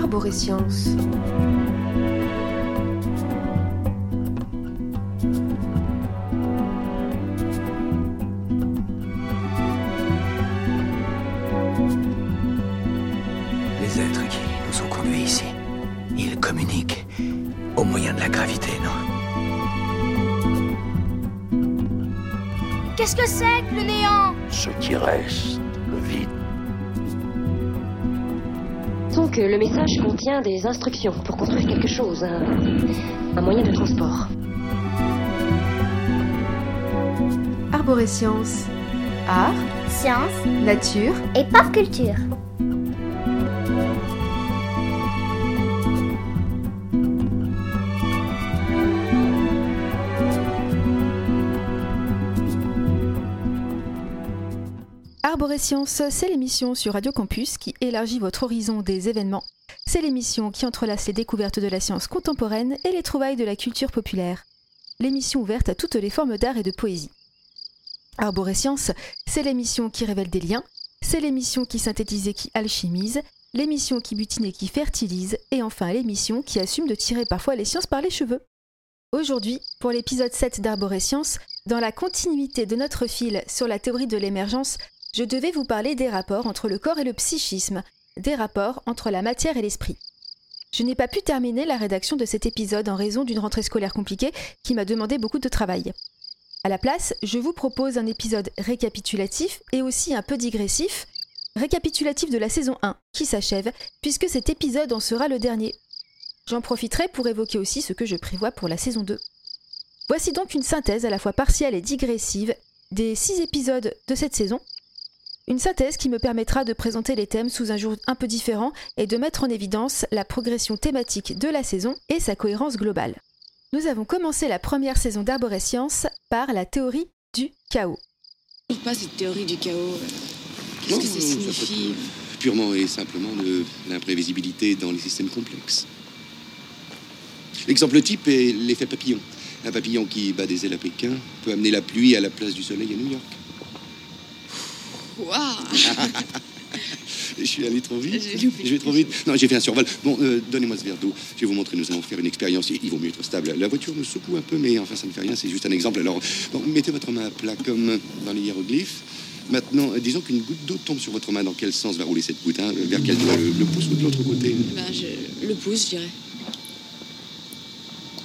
Arborescience. 0.00 0.88
Les 13.82 14.00
êtres 14.00 14.26
qui 14.28 14.38
nous 14.66 14.82
ont 14.82 14.88
conduits 14.88 15.20
ici, 15.24 15.44
ils 16.16 16.40
communiquent 16.40 17.06
au 17.76 17.84
moyen 17.84 18.14
de 18.14 18.20
la 18.20 18.30
gravité, 18.30 18.70
non? 18.82 18.90
Qu'est-ce 22.96 23.16
que 23.16 23.28
c'est 23.28 23.62
que 23.68 23.74
le 23.74 23.82
néant? 23.82 24.34
Ce 24.48 24.70
qui 24.80 24.96
reste, 24.96 25.60
Donc 29.30 29.38
euh, 29.38 29.48
le 29.48 29.58
message 29.58 29.96
contient 30.02 30.40
des 30.40 30.66
instructions 30.66 31.12
pour 31.24 31.36
construire 31.36 31.64
quelque 31.64 31.86
chose, 31.86 32.24
un, 32.24 32.42
un 33.36 33.40
moyen 33.40 33.62
de 33.62 33.70
transport. 33.70 34.26
Arborescience. 37.72 38.64
Art, 39.28 39.54
Science 39.88 40.64
nature, 40.64 41.14
et 41.36 41.44
pop 41.44 41.70
culture. 41.72 42.29
Arborescience, 55.50 56.02
c'est 56.10 56.28
l'émission 56.28 56.76
sur 56.76 56.92
Radio 56.92 57.10
Campus 57.10 57.58
qui 57.58 57.74
élargit 57.80 58.20
votre 58.20 58.44
horizon 58.44 58.82
des 58.82 59.08
événements. 59.08 59.42
C'est 59.84 60.00
l'émission 60.00 60.52
qui 60.52 60.64
entrelace 60.64 61.08
les 61.08 61.12
découvertes 61.12 61.58
de 61.58 61.66
la 61.66 61.80
science 61.80 62.06
contemporaine 62.06 62.76
et 62.84 62.92
les 62.92 63.02
trouvailles 63.02 63.34
de 63.34 63.42
la 63.42 63.56
culture 63.56 63.90
populaire. 63.90 64.44
L'émission 65.00 65.40
ouverte 65.40 65.68
à 65.68 65.74
toutes 65.74 65.96
les 65.96 66.08
formes 66.08 66.38
d'art 66.38 66.56
et 66.56 66.62
de 66.62 66.70
poésie. 66.70 67.10
Arborescience, 68.16 68.92
c'est 69.26 69.42
l'émission 69.42 69.90
qui 69.90 70.04
révèle 70.04 70.30
des 70.30 70.38
liens, 70.38 70.62
c'est 71.02 71.18
l'émission 71.18 71.64
qui 71.64 71.80
synthétise 71.80 72.28
et 72.28 72.34
qui 72.34 72.52
alchimise, 72.54 73.20
l'émission 73.52 74.00
qui 74.00 74.14
butine 74.14 74.44
et 74.44 74.52
qui 74.52 74.68
fertilise, 74.68 75.36
et 75.50 75.64
enfin 75.64 75.92
l'émission 75.92 76.42
qui 76.42 76.60
assume 76.60 76.86
de 76.86 76.94
tirer 76.94 77.24
parfois 77.24 77.56
les 77.56 77.64
sciences 77.64 77.88
par 77.88 78.02
les 78.02 78.10
cheveux. 78.10 78.40
Aujourd'hui, 79.10 79.58
pour 79.80 79.90
l'épisode 79.90 80.32
7 80.32 80.60
d'Arborescience, 80.60 81.38
dans 81.66 81.80
la 81.80 81.90
continuité 81.90 82.66
de 82.66 82.76
notre 82.76 83.08
fil 83.08 83.42
sur 83.48 83.66
la 83.66 83.80
théorie 83.80 84.06
de 84.06 84.16
l'émergence, 84.16 84.78
je 85.12 85.24
devais 85.24 85.50
vous 85.50 85.64
parler 85.64 85.94
des 85.94 86.08
rapports 86.08 86.46
entre 86.46 86.68
le 86.68 86.78
corps 86.78 86.98
et 86.98 87.04
le 87.04 87.12
psychisme, 87.12 87.82
des 88.16 88.34
rapports 88.34 88.82
entre 88.86 89.10
la 89.10 89.22
matière 89.22 89.56
et 89.56 89.62
l'esprit. 89.62 89.96
Je 90.72 90.84
n'ai 90.84 90.94
pas 90.94 91.08
pu 91.08 91.20
terminer 91.20 91.64
la 91.64 91.76
rédaction 91.76 92.16
de 92.16 92.24
cet 92.24 92.46
épisode 92.46 92.88
en 92.88 92.94
raison 92.94 93.24
d'une 93.24 93.40
rentrée 93.40 93.62
scolaire 93.62 93.92
compliquée 93.92 94.32
qui 94.62 94.74
m'a 94.74 94.84
demandé 94.84 95.18
beaucoup 95.18 95.40
de 95.40 95.48
travail. 95.48 95.92
À 96.62 96.68
la 96.68 96.78
place, 96.78 97.14
je 97.22 97.38
vous 97.38 97.52
propose 97.52 97.98
un 97.98 98.06
épisode 98.06 98.50
récapitulatif 98.58 99.62
et 99.72 99.82
aussi 99.82 100.14
un 100.14 100.22
peu 100.22 100.36
digressif, 100.36 101.06
récapitulatif 101.56 102.30
de 102.30 102.38
la 102.38 102.48
saison 102.48 102.78
1 102.82 102.96
qui 103.12 103.26
s'achève, 103.26 103.72
puisque 104.02 104.28
cet 104.28 104.48
épisode 104.48 104.92
en 104.92 105.00
sera 105.00 105.26
le 105.26 105.40
dernier. 105.40 105.74
J'en 106.46 106.60
profiterai 106.60 107.08
pour 107.08 107.26
évoquer 107.26 107.58
aussi 107.58 107.82
ce 107.82 107.92
que 107.92 108.06
je 108.06 108.16
prévois 108.16 108.52
pour 108.52 108.68
la 108.68 108.76
saison 108.76 109.02
2. 109.02 109.18
Voici 110.08 110.32
donc 110.32 110.54
une 110.54 110.62
synthèse 110.62 111.04
à 111.04 111.10
la 111.10 111.18
fois 111.18 111.32
partielle 111.32 111.74
et 111.74 111.80
digressive 111.80 112.54
des 112.92 113.14
six 113.14 113.40
épisodes 113.40 113.94
de 114.06 114.14
cette 114.14 114.34
saison. 114.34 114.60
Une 115.50 115.58
synthèse 115.58 115.96
qui 115.96 116.08
me 116.08 116.20
permettra 116.20 116.62
de 116.62 116.72
présenter 116.72 117.16
les 117.16 117.26
thèmes 117.26 117.48
sous 117.48 117.72
un 117.72 117.76
jour 117.76 117.96
un 118.06 118.14
peu 118.14 118.28
différent 118.28 118.72
et 118.96 119.08
de 119.08 119.16
mettre 119.16 119.42
en 119.42 119.48
évidence 119.48 120.06
la 120.12 120.24
progression 120.24 120.76
thématique 120.76 121.36
de 121.36 121.48
la 121.48 121.64
saison 121.64 121.96
et 122.08 122.20
sa 122.20 122.36
cohérence 122.36 122.76
globale. 122.76 123.16
Nous 123.72 123.88
avons 123.88 124.04
commencé 124.04 124.46
la 124.46 124.60
première 124.60 124.96
saison 124.96 125.24
d'Arborescience 125.24 126.06
par 126.28 126.52
la 126.52 126.66
théorie 126.66 127.08
du 127.34 127.50
chaos. 127.68 127.98
Pas 128.84 128.94
cette 128.94 129.16
théorie 129.16 129.44
du 129.44 129.56
chaos? 129.56 129.98
Qu'est-ce 130.82 130.92
Non, 130.92 130.98
que 131.00 131.04
ça 131.04 131.14
ça 131.14 131.20
signifie? 131.20 131.94
Purement 132.38 132.72
et 132.72 132.86
simplement 132.86 133.34
de 133.42 133.64
l'imprévisibilité 133.88 134.76
dans 134.76 134.92
les 134.92 135.00
systèmes 135.00 135.30
complexes. 135.30 135.84
L'exemple 137.66 138.00
type 138.02 138.28
est 138.28 138.52
l'effet 138.52 138.86
papillon. 138.86 139.18
Un 139.66 139.72
papillon 139.72 140.04
qui 140.04 140.32
bat 140.32 140.46
des 140.46 140.64
ailes 140.64 140.74
à 140.74 140.78
Pékin 140.78 141.10
peut 141.42 141.50
amener 141.50 141.72
la 141.72 141.82
pluie 141.82 142.14
à 142.14 142.20
la 142.20 142.30
place 142.30 142.54
du 142.54 142.62
soleil 142.62 142.94
à 142.94 142.96
New 142.96 143.10
York. 143.10 143.39
Waouh 145.26 145.56
Je 147.38 147.44
suis 147.44 147.66
allé 147.66 147.80
trop 147.80 147.98
vite. 147.98 148.22
Je 148.64 148.70
vais 148.70 148.78
trop 148.78 148.92
vite. 148.92 149.08
Non, 149.26 149.34
j'ai 149.34 149.48
fait 149.48 149.56
un 149.56 149.60
survol. 149.60 149.84
Bon, 150.04 150.16
euh, 150.20 150.40
donnez-moi 150.50 150.76
ce 150.76 150.84
verre 150.84 150.96
d'eau. 150.96 151.12
Je 151.36 151.40
vais 151.40 151.46
vous 151.46 151.54
montrer. 151.54 151.76
Nous 151.76 151.90
allons 151.90 152.02
faire 152.02 152.18
une 152.18 152.26
expérience. 152.26 152.70
Il 152.70 152.90
vaut 152.90 152.98
mieux 152.98 153.08
être 153.08 153.24
stable. 153.24 153.54
La 153.58 153.68
voiture 153.68 153.94
me 153.94 154.04
secoue 154.04 154.36
un 154.36 154.42
peu, 154.42 154.56
mais 154.56 154.78
enfin, 154.78 154.94
ça 154.94 155.06
ne 155.06 155.12
fait 155.12 155.22
rien. 155.22 155.34
C'est 155.36 155.48
juste 155.48 155.66
un 155.66 155.70
exemple. 155.70 156.00
Alors, 156.00 156.20
bon, 156.52 156.62
mettez 156.66 156.90
votre 156.90 157.10
main 157.10 157.26
à 157.26 157.30
plat 157.30 157.56
comme 157.64 157.98
dans 158.26 158.32
les 158.32 158.40
hiéroglyphes. 158.42 159.02
Maintenant, 159.50 159.90
euh, 159.92 159.98
disons 159.98 160.20
qu'une 160.20 160.40
goutte 160.40 160.64
d'eau 160.66 160.76
tombe 160.84 160.98
sur 160.98 161.12
votre 161.12 161.32
main. 161.32 161.42
Dans 161.42 161.54
quel 161.54 161.72
sens 161.72 161.96
va 161.96 162.04
rouler 162.04 162.22
cette 162.22 162.42
goutte 162.44 162.60
hein? 162.60 162.72
Vers 162.74 163.00
quel 163.02 163.16
doigt 163.16 163.36
le, 163.36 163.50
le 163.58 163.64
pouce 163.64 163.86
ou 163.90 163.94
de 163.94 164.02
l'autre 164.02 164.22
côté? 164.22 164.54
Ben, 164.74 164.84
je... 164.92 165.46
Le 165.46 165.54
pouce, 165.54 165.84
je 165.84 165.88
dirais. 165.96 166.10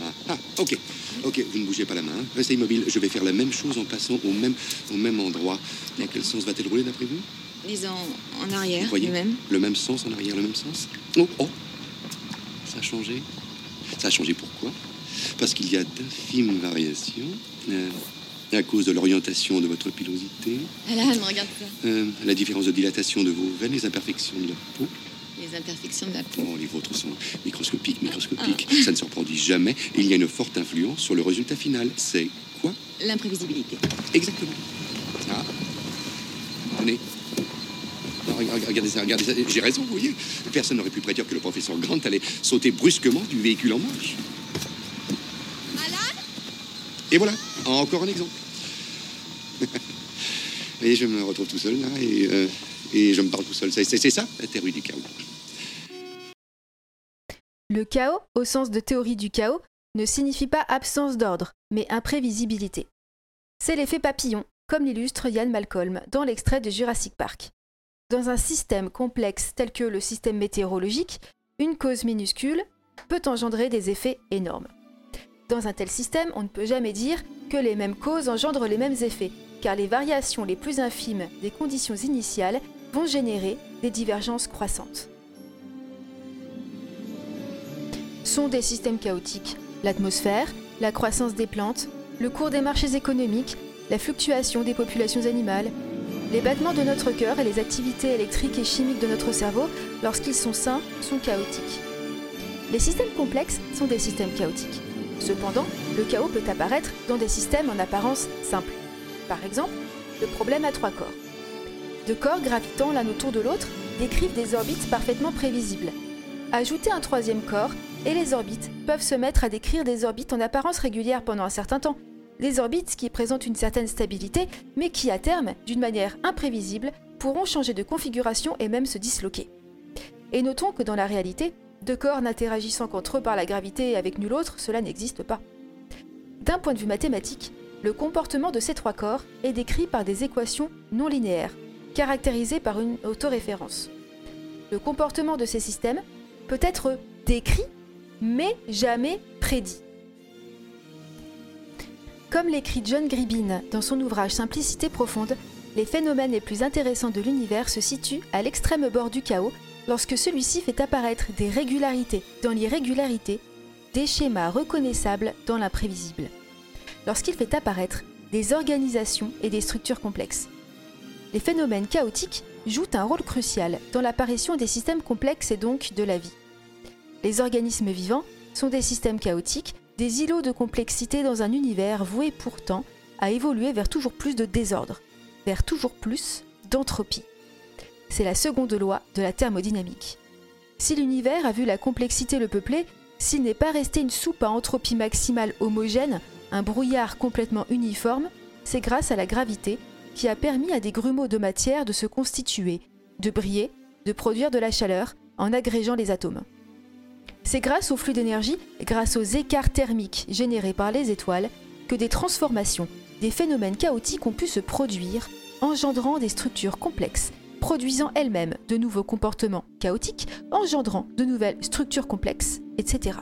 Ah, 0.04 0.12
ah, 0.30 0.38
ok. 0.60 0.78
Ok, 1.26 1.44
vous 1.52 1.60
ne 1.60 1.66
bougez 1.66 1.86
pas 1.86 1.96
la 1.96 2.02
main. 2.04 2.12
hein. 2.12 2.24
Restez 2.36 2.54
immobile. 2.54 2.84
Je 2.88 3.00
vais 3.00 3.10
faire 3.10 3.24
la 3.24 3.34
même 3.34 3.52
chose 3.52 3.78
en 3.78 3.84
passant 3.84 4.20
au 4.24 4.32
même, 4.32 4.54
au 4.94 4.98
même 4.98 5.20
endroit. 5.20 5.60
Dans 6.00 6.06
quel 6.08 6.24
sens 6.24 6.44
va-t-elle 6.46 6.68
rouler 6.68 6.84
d'après 6.84 7.06
vous? 7.06 7.18
Disons 7.68 7.90
en 8.40 8.52
arrière, 8.54 8.88
Voyez 8.90 9.08
le 9.08 9.14
même. 9.14 9.36
Le 9.50 9.60
même 9.60 9.76
sens 9.76 10.06
en 10.08 10.12
arrière, 10.12 10.36
le 10.36 10.44
même 10.44 10.54
sens? 10.56 10.88
Oh, 11.18 11.28
oh 11.40 11.50
Ça 12.68 12.78
a 12.78 12.82
changé. 12.84 13.24
Ça 13.98 14.08
a 14.10 14.12
changé 14.12 14.34
pourquoi? 14.36 14.72
Parce 15.40 15.54
qu'il 15.56 15.72
y 15.72 15.78
a 15.78 15.84
d'infimes 15.84 16.60
variations. 16.60 17.24
euh, 17.72 17.90
à 18.54 18.62
cause 18.64 18.86
de 18.86 18.92
l'orientation 18.94 19.60
de 19.60 19.68
votre 19.68 19.90
pilosité, 19.90 20.60
Alan, 20.90 21.08
regarde 21.28 21.48
ça. 21.60 21.66
euh, 21.90 22.06
la 22.26 22.34
différence 22.36 22.66
de 22.66 22.72
dilatation 22.72 23.22
de 23.24 23.32
vos 23.32 23.50
veines, 23.60 23.74
les 23.74 23.86
imperfections 23.86 24.36
de 24.40 24.48
la 24.50 24.54
peau. 24.78 24.88
Les 25.52 25.58
imperfections 25.58 26.08
de 26.08 26.14
la 26.14 26.24
peau. 26.24 26.44
Oh, 26.48 26.58
les 26.58 26.66
vôtres 26.66 26.96
sont 26.96 27.10
microscopiques, 27.46 28.02
microscopiques. 28.02 28.68
Ça 28.84 28.92
ne 28.92 28.96
se 28.96 29.04
reproduit 29.04 29.38
jamais. 29.38 29.76
Il 29.96 30.06
y 30.08 30.14
a 30.14 30.16
une 30.16 30.28
forte 30.28 30.58
influence 30.58 31.00
sur 31.00 31.14
le 31.14 31.22
résultat 31.22 31.56
final. 31.56 31.90
C'est 31.98 32.28
quoi? 32.62 32.74
L'imprévisibilité. 33.04 33.78
Exactement. 34.14 34.52
Ah. 35.30 35.44
Tenez. 36.80 36.98
Regardez 38.68 38.90
ça, 38.90 39.02
regardez 39.02 39.24
ça. 39.24 39.34
J'ai 39.48 39.60
raison, 39.60 39.84
vous 39.84 39.92
voyez. 39.92 40.16
Personne 40.52 40.78
n'aurait 40.78 40.90
pu 40.90 41.02
prédire 41.02 41.28
que 41.28 41.34
le 41.36 41.40
professeur 41.40 41.78
Grant 41.78 42.00
allait 42.06 42.22
sauter 42.42 42.72
brusquement 42.72 43.22
du 43.30 43.40
véhicule 43.40 43.74
en 43.74 43.80
marche. 43.80 44.16
Alan 45.78 46.22
Et 47.12 47.18
voilà, 47.18 47.34
encore 47.66 48.04
un 48.04 48.08
exemple. 48.08 48.32
et 50.82 50.96
je 50.96 51.06
me 51.06 51.24
retrouve 51.24 51.48
tout 51.48 51.60
seul 51.60 51.80
là, 51.80 51.88
et, 52.02 52.28
euh, 52.32 52.48
et 52.94 53.14
je 53.14 53.22
me 53.22 53.30
parle 53.30 53.44
tout 53.44 53.54
seul. 53.54 53.72
C'est 53.72 54.10
ça, 54.10 54.28
la 54.40 54.48
théorie 54.48 54.72
du 54.72 54.82
chaos. 54.82 55.02
Le 57.76 57.84
chaos, 57.84 58.22
au 58.36 58.46
sens 58.46 58.72
de 58.72 58.80
théorie 58.80 59.18
du 59.18 59.30
chaos, 59.30 59.62
ne 59.96 60.06
signifie 60.06 60.48
pas 60.48 60.64
absence 60.70 61.18
d'ordre, 61.18 61.52
mais 61.72 61.86
imprévisibilité. 61.90 62.88
C'est 63.62 63.76
l'effet 63.76 64.00
papillon, 64.00 64.46
comme 64.70 64.86
l'illustre 64.86 65.26
Ian 65.26 65.50
Malcolm 65.50 66.00
dans 66.10 66.24
l'extrait 66.24 66.62
de 66.62 66.70
Jurassic 66.70 67.16
Park. 67.18 67.50
Dans 68.10 68.30
un 68.30 68.38
système 68.38 68.90
complexe 68.90 69.52
tel 69.58 69.74
que 69.74 69.84
le 69.84 70.00
système 70.00 70.38
météorologique, 70.38 71.20
une 71.60 71.76
cause 71.76 72.06
minuscule 72.06 72.64
peut 73.10 73.22
engendrer 73.26 73.68
des 73.68 73.90
effets 73.90 74.20
énormes. 74.32 74.70
Dans 75.50 75.68
un 75.68 75.74
tel 75.74 75.90
système, 75.90 76.32
on 76.34 76.44
ne 76.44 76.48
peut 76.48 76.66
jamais 76.66 76.94
dire 76.94 77.22
que 77.50 77.58
les 77.58 77.76
mêmes 77.76 77.98
causes 77.98 78.30
engendrent 78.30 78.68
les 78.68 78.78
mêmes 78.78 79.04
effets, 79.04 79.34
car 79.62 79.76
les 79.76 79.88
variations 79.88 80.46
les 80.46 80.56
plus 80.56 80.80
infimes 80.80 81.28
des 81.42 81.52
conditions 81.52 81.96
initiales 81.96 82.62
vont 82.94 83.06
générer 83.06 83.58
des 83.82 83.92
divergences 83.92 84.48
croissantes. 84.48 85.10
Sont 88.26 88.48
des 88.48 88.64
systèmes 88.64 88.98
chaotiques 88.98 89.56
l'atmosphère, 89.84 90.48
la 90.82 90.92
croissance 90.92 91.36
des 91.36 91.46
plantes, 91.46 91.88
le 92.20 92.32
cours 92.32 92.50
des 92.50 92.62
marchés 92.62 92.96
économiques, 92.96 93.56
la 93.92 94.00
fluctuation 94.00 94.64
des 94.64 94.74
populations 94.74 95.28
animales, 95.28 95.70
les 96.32 96.42
battements 96.42 96.74
de 96.74 96.82
notre 96.82 97.12
cœur 97.12 97.40
et 97.40 97.44
les 97.44 97.60
activités 97.60 98.16
électriques 98.16 98.58
et 98.58 98.64
chimiques 98.64 99.00
de 99.00 99.06
notre 99.06 99.32
cerveau, 99.32 99.70
lorsqu'ils 100.02 100.34
sont 100.34 100.54
sains, 100.54 100.82
sont 101.02 101.20
chaotiques. 101.20 101.80
Les 102.72 102.80
systèmes 102.80 103.14
complexes 103.16 103.60
sont 103.76 103.86
des 103.86 104.00
systèmes 104.00 104.34
chaotiques. 104.34 104.82
Cependant, 105.20 105.66
le 105.96 106.04
chaos 106.04 106.28
peut 106.28 106.50
apparaître 106.50 106.90
dans 107.08 107.18
des 107.18 107.30
systèmes 107.30 107.70
en 107.70 107.80
apparence 107.80 108.28
simples. 108.44 108.74
Par 109.30 109.46
exemple, 109.46 109.74
le 110.20 110.26
problème 110.26 110.66
à 110.66 110.72
trois 110.72 110.90
corps. 110.90 111.14
Deux 112.08 112.16
corps 112.16 112.42
gravitant 112.42 112.92
l'un 112.92 113.08
autour 113.08 113.32
de 113.32 113.40
l'autre 113.40 113.68
décrivent 114.00 114.34
des 114.34 114.56
orbites 114.56 114.90
parfaitement 114.90 115.32
prévisibles. 115.32 115.92
Ajoutez 116.52 116.92
un 116.92 117.02
troisième 117.02 117.42
corps 117.42 117.72
et 118.06 118.14
les 118.14 118.34
orbites 118.34 118.70
peuvent 118.86 119.02
se 119.02 119.16
mettre 119.16 119.44
à 119.44 119.50
décrire 119.50 119.84
des 119.84 120.06
orbites 120.06 120.34
en 120.34 120.40
apparence 120.40 120.78
régulière 120.78 121.24
pendant 121.24 121.44
un 121.44 121.50
certain 121.50 121.80
temps. 121.80 121.98
Des 122.40 122.60
orbites 122.60 122.96
qui 122.96 123.10
présentent 123.10 123.48
une 123.48 123.56
certaine 123.56 123.88
stabilité, 123.88 124.48
mais 124.76 124.90
qui 124.90 125.10
à 125.10 125.20
terme, 125.20 125.54
d'une 125.66 125.80
manière 125.80 126.18
imprévisible, 126.24 126.92
pourront 127.18 127.46
changer 127.46 127.74
de 127.74 127.84
configuration 127.84 128.56
et 128.60 128.68
même 128.68 128.86
se 128.86 128.98
disloquer. 128.98 129.50
Et 130.34 130.42
notons 130.42 130.72
que 130.72 130.84
dans 130.84 130.96
la 130.96 131.08
réalité, 131.08 131.54
Deux 131.86 131.96
corps 131.96 132.22
n'interagissant 132.22 132.88
qu'entre 132.88 133.18
eux 133.18 133.22
par 133.22 133.36
la 133.36 133.46
gravité 133.46 133.92
et 133.92 133.96
avec 133.96 134.18
nul 134.18 134.34
autre, 134.34 134.60
cela 134.60 134.82
n'existe 134.82 135.22
pas. 135.22 135.40
D'un 136.42 136.58
point 136.58 136.74
de 136.74 136.80
vue 136.80 136.88
mathématique, 136.88 137.52
le 137.84 137.94
comportement 137.94 138.50
de 138.50 138.60
ces 138.60 138.74
trois 138.74 138.94
corps 138.94 139.24
est 139.44 139.54
décrit 139.54 139.86
par 139.86 140.04
des 140.04 140.24
équations 140.24 140.72
non 140.92 141.08
linéaires, 141.08 141.54
caractérisées 141.94 142.60
par 142.60 142.80
une 142.80 142.98
autoréférence. 143.04 143.92
Le 144.72 144.80
comportement 144.80 145.38
de 145.38 145.46
ces 145.46 145.60
systèmes 145.60 146.02
peut 146.48 146.60
être 146.62 146.98
décrit, 147.28 147.66
mais 148.22 148.56
jamais 148.68 149.20
prédit. 149.40 149.78
Comme 152.30 152.48
l'écrit 152.48 152.82
John 152.84 153.08
Gribin 153.08 153.62
dans 153.72 153.82
son 153.82 154.00
ouvrage 154.02 154.32
Simplicité 154.32 154.90
profonde, 154.90 155.38
les 155.76 155.86
phénomènes 155.86 156.32
les 156.32 156.42
plus 156.42 156.64
intéressants 156.64 157.10
de 157.10 157.22
l'univers 157.22 157.70
se 157.70 157.82
situent 157.82 158.22
à 158.34 158.42
l'extrême 158.42 158.90
bord 158.90 159.10
du 159.10 159.22
chaos 159.22 159.54
lorsque 159.88 160.18
celui-ci 160.18 160.62
fait 160.62 160.82
apparaître 160.82 161.28
des 161.38 161.50
régularités 161.50 162.24
dans 162.44 162.52
l'irrégularité, 162.52 163.40
des 163.94 164.08
schémas 164.08 164.50
reconnaissables 164.50 165.34
dans 165.46 165.58
l'imprévisible. 165.58 166.30
Lorsqu'il 167.08 167.36
fait 167.36 167.54
apparaître 167.54 168.04
des 168.32 168.54
organisations 168.54 169.32
et 169.42 169.50
des 169.50 169.62
structures 169.62 170.02
complexes. 170.02 170.50
Les 171.34 171.40
phénomènes 171.40 171.88
chaotiques 171.88 172.44
jouent 172.66 172.84
un 172.94 173.04
rôle 173.04 173.22
crucial 173.22 173.80
dans 173.94 174.02
l'apparition 174.02 174.56
des 174.56 174.68
systèmes 174.68 175.02
complexes 175.02 175.52
et 175.52 175.58
donc 175.58 175.94
de 175.96 176.04
la 176.04 176.18
vie. 176.18 176.32
Les 177.26 177.42
organismes 177.42 177.90
vivants 177.90 178.24
sont 178.54 178.70
des 178.70 178.84
systèmes 178.84 179.20
chaotiques, 179.20 179.74
des 179.98 180.22
îlots 180.22 180.44
de 180.44 180.52
complexité 180.52 181.24
dans 181.24 181.42
un 181.42 181.54
univers 181.54 182.06
voué 182.06 182.30
pourtant 182.30 182.86
à 183.18 183.32
évoluer 183.32 183.74
vers 183.74 183.90
toujours 183.90 184.14
plus 184.14 184.36
de 184.36 184.46
désordre, 184.46 185.02
vers 185.48 185.64
toujours 185.64 185.96
plus 185.96 186.44
d'entropie. 186.70 187.24
C'est 188.10 188.24
la 188.24 188.36
seconde 188.36 188.76
loi 188.76 189.02
de 189.16 189.24
la 189.24 189.34
thermodynamique. 189.34 190.20
Si 190.78 190.96
l'univers 190.96 191.48
a 191.48 191.52
vu 191.52 191.66
la 191.66 191.80
complexité 191.80 192.38
le 192.38 192.48
peupler, 192.48 192.86
s'il 193.18 193.42
n'est 193.42 193.56
pas 193.56 193.72
resté 193.72 194.02
une 194.02 194.12
soupe 194.12 194.44
à 194.44 194.52
entropie 194.52 194.96
maximale 194.96 195.56
homogène, 195.60 196.22
un 196.52 196.62
brouillard 196.62 197.18
complètement 197.18 197.66
uniforme, 197.72 198.30
c'est 198.66 198.82
grâce 198.82 199.10
à 199.10 199.16
la 199.16 199.26
gravité 199.26 199.80
qui 200.14 200.28
a 200.28 200.36
permis 200.36 200.72
à 200.72 200.80
des 200.80 200.92
grumeaux 200.92 201.28
de 201.28 201.40
matière 201.40 201.86
de 201.86 201.92
se 201.92 202.06
constituer, 202.06 202.82
de 203.18 203.32
briller, 203.32 203.72
de 204.06 204.12
produire 204.12 204.52
de 204.52 204.60
la 204.60 204.70
chaleur 204.70 205.16
en 205.40 205.54
agrégeant 205.54 205.96
les 205.96 206.12
atomes. 206.12 206.44
C'est 207.48 207.62
grâce 207.62 207.92
au 207.92 207.96
flux 207.96 208.14
d'énergie, 208.14 208.58
grâce 208.82 209.18
aux 209.18 209.22
écarts 209.22 209.70
thermiques 209.70 210.26
générés 210.28 210.74
par 210.74 210.92
les 210.92 211.12
étoiles, 211.12 211.52
que 211.88 211.94
des 211.94 212.10
transformations, 212.10 212.88
des 213.22 213.30
phénomènes 213.30 213.78
chaotiques 213.78 214.26
ont 214.26 214.32
pu 214.32 214.48
se 214.48 214.60
produire, 214.60 215.30
engendrant 215.62 216.18
des 216.18 216.28
structures 216.28 216.80
complexes, 216.80 217.32
produisant 217.62 218.10
elles-mêmes 218.16 218.56
de 218.68 218.78
nouveaux 218.78 219.04
comportements 219.04 219.64
chaotiques, 219.80 220.28
engendrant 220.52 221.08
de 221.16 221.24
nouvelles 221.24 221.58
structures 221.62 222.08
complexes, 222.08 222.62
etc. 222.80 223.20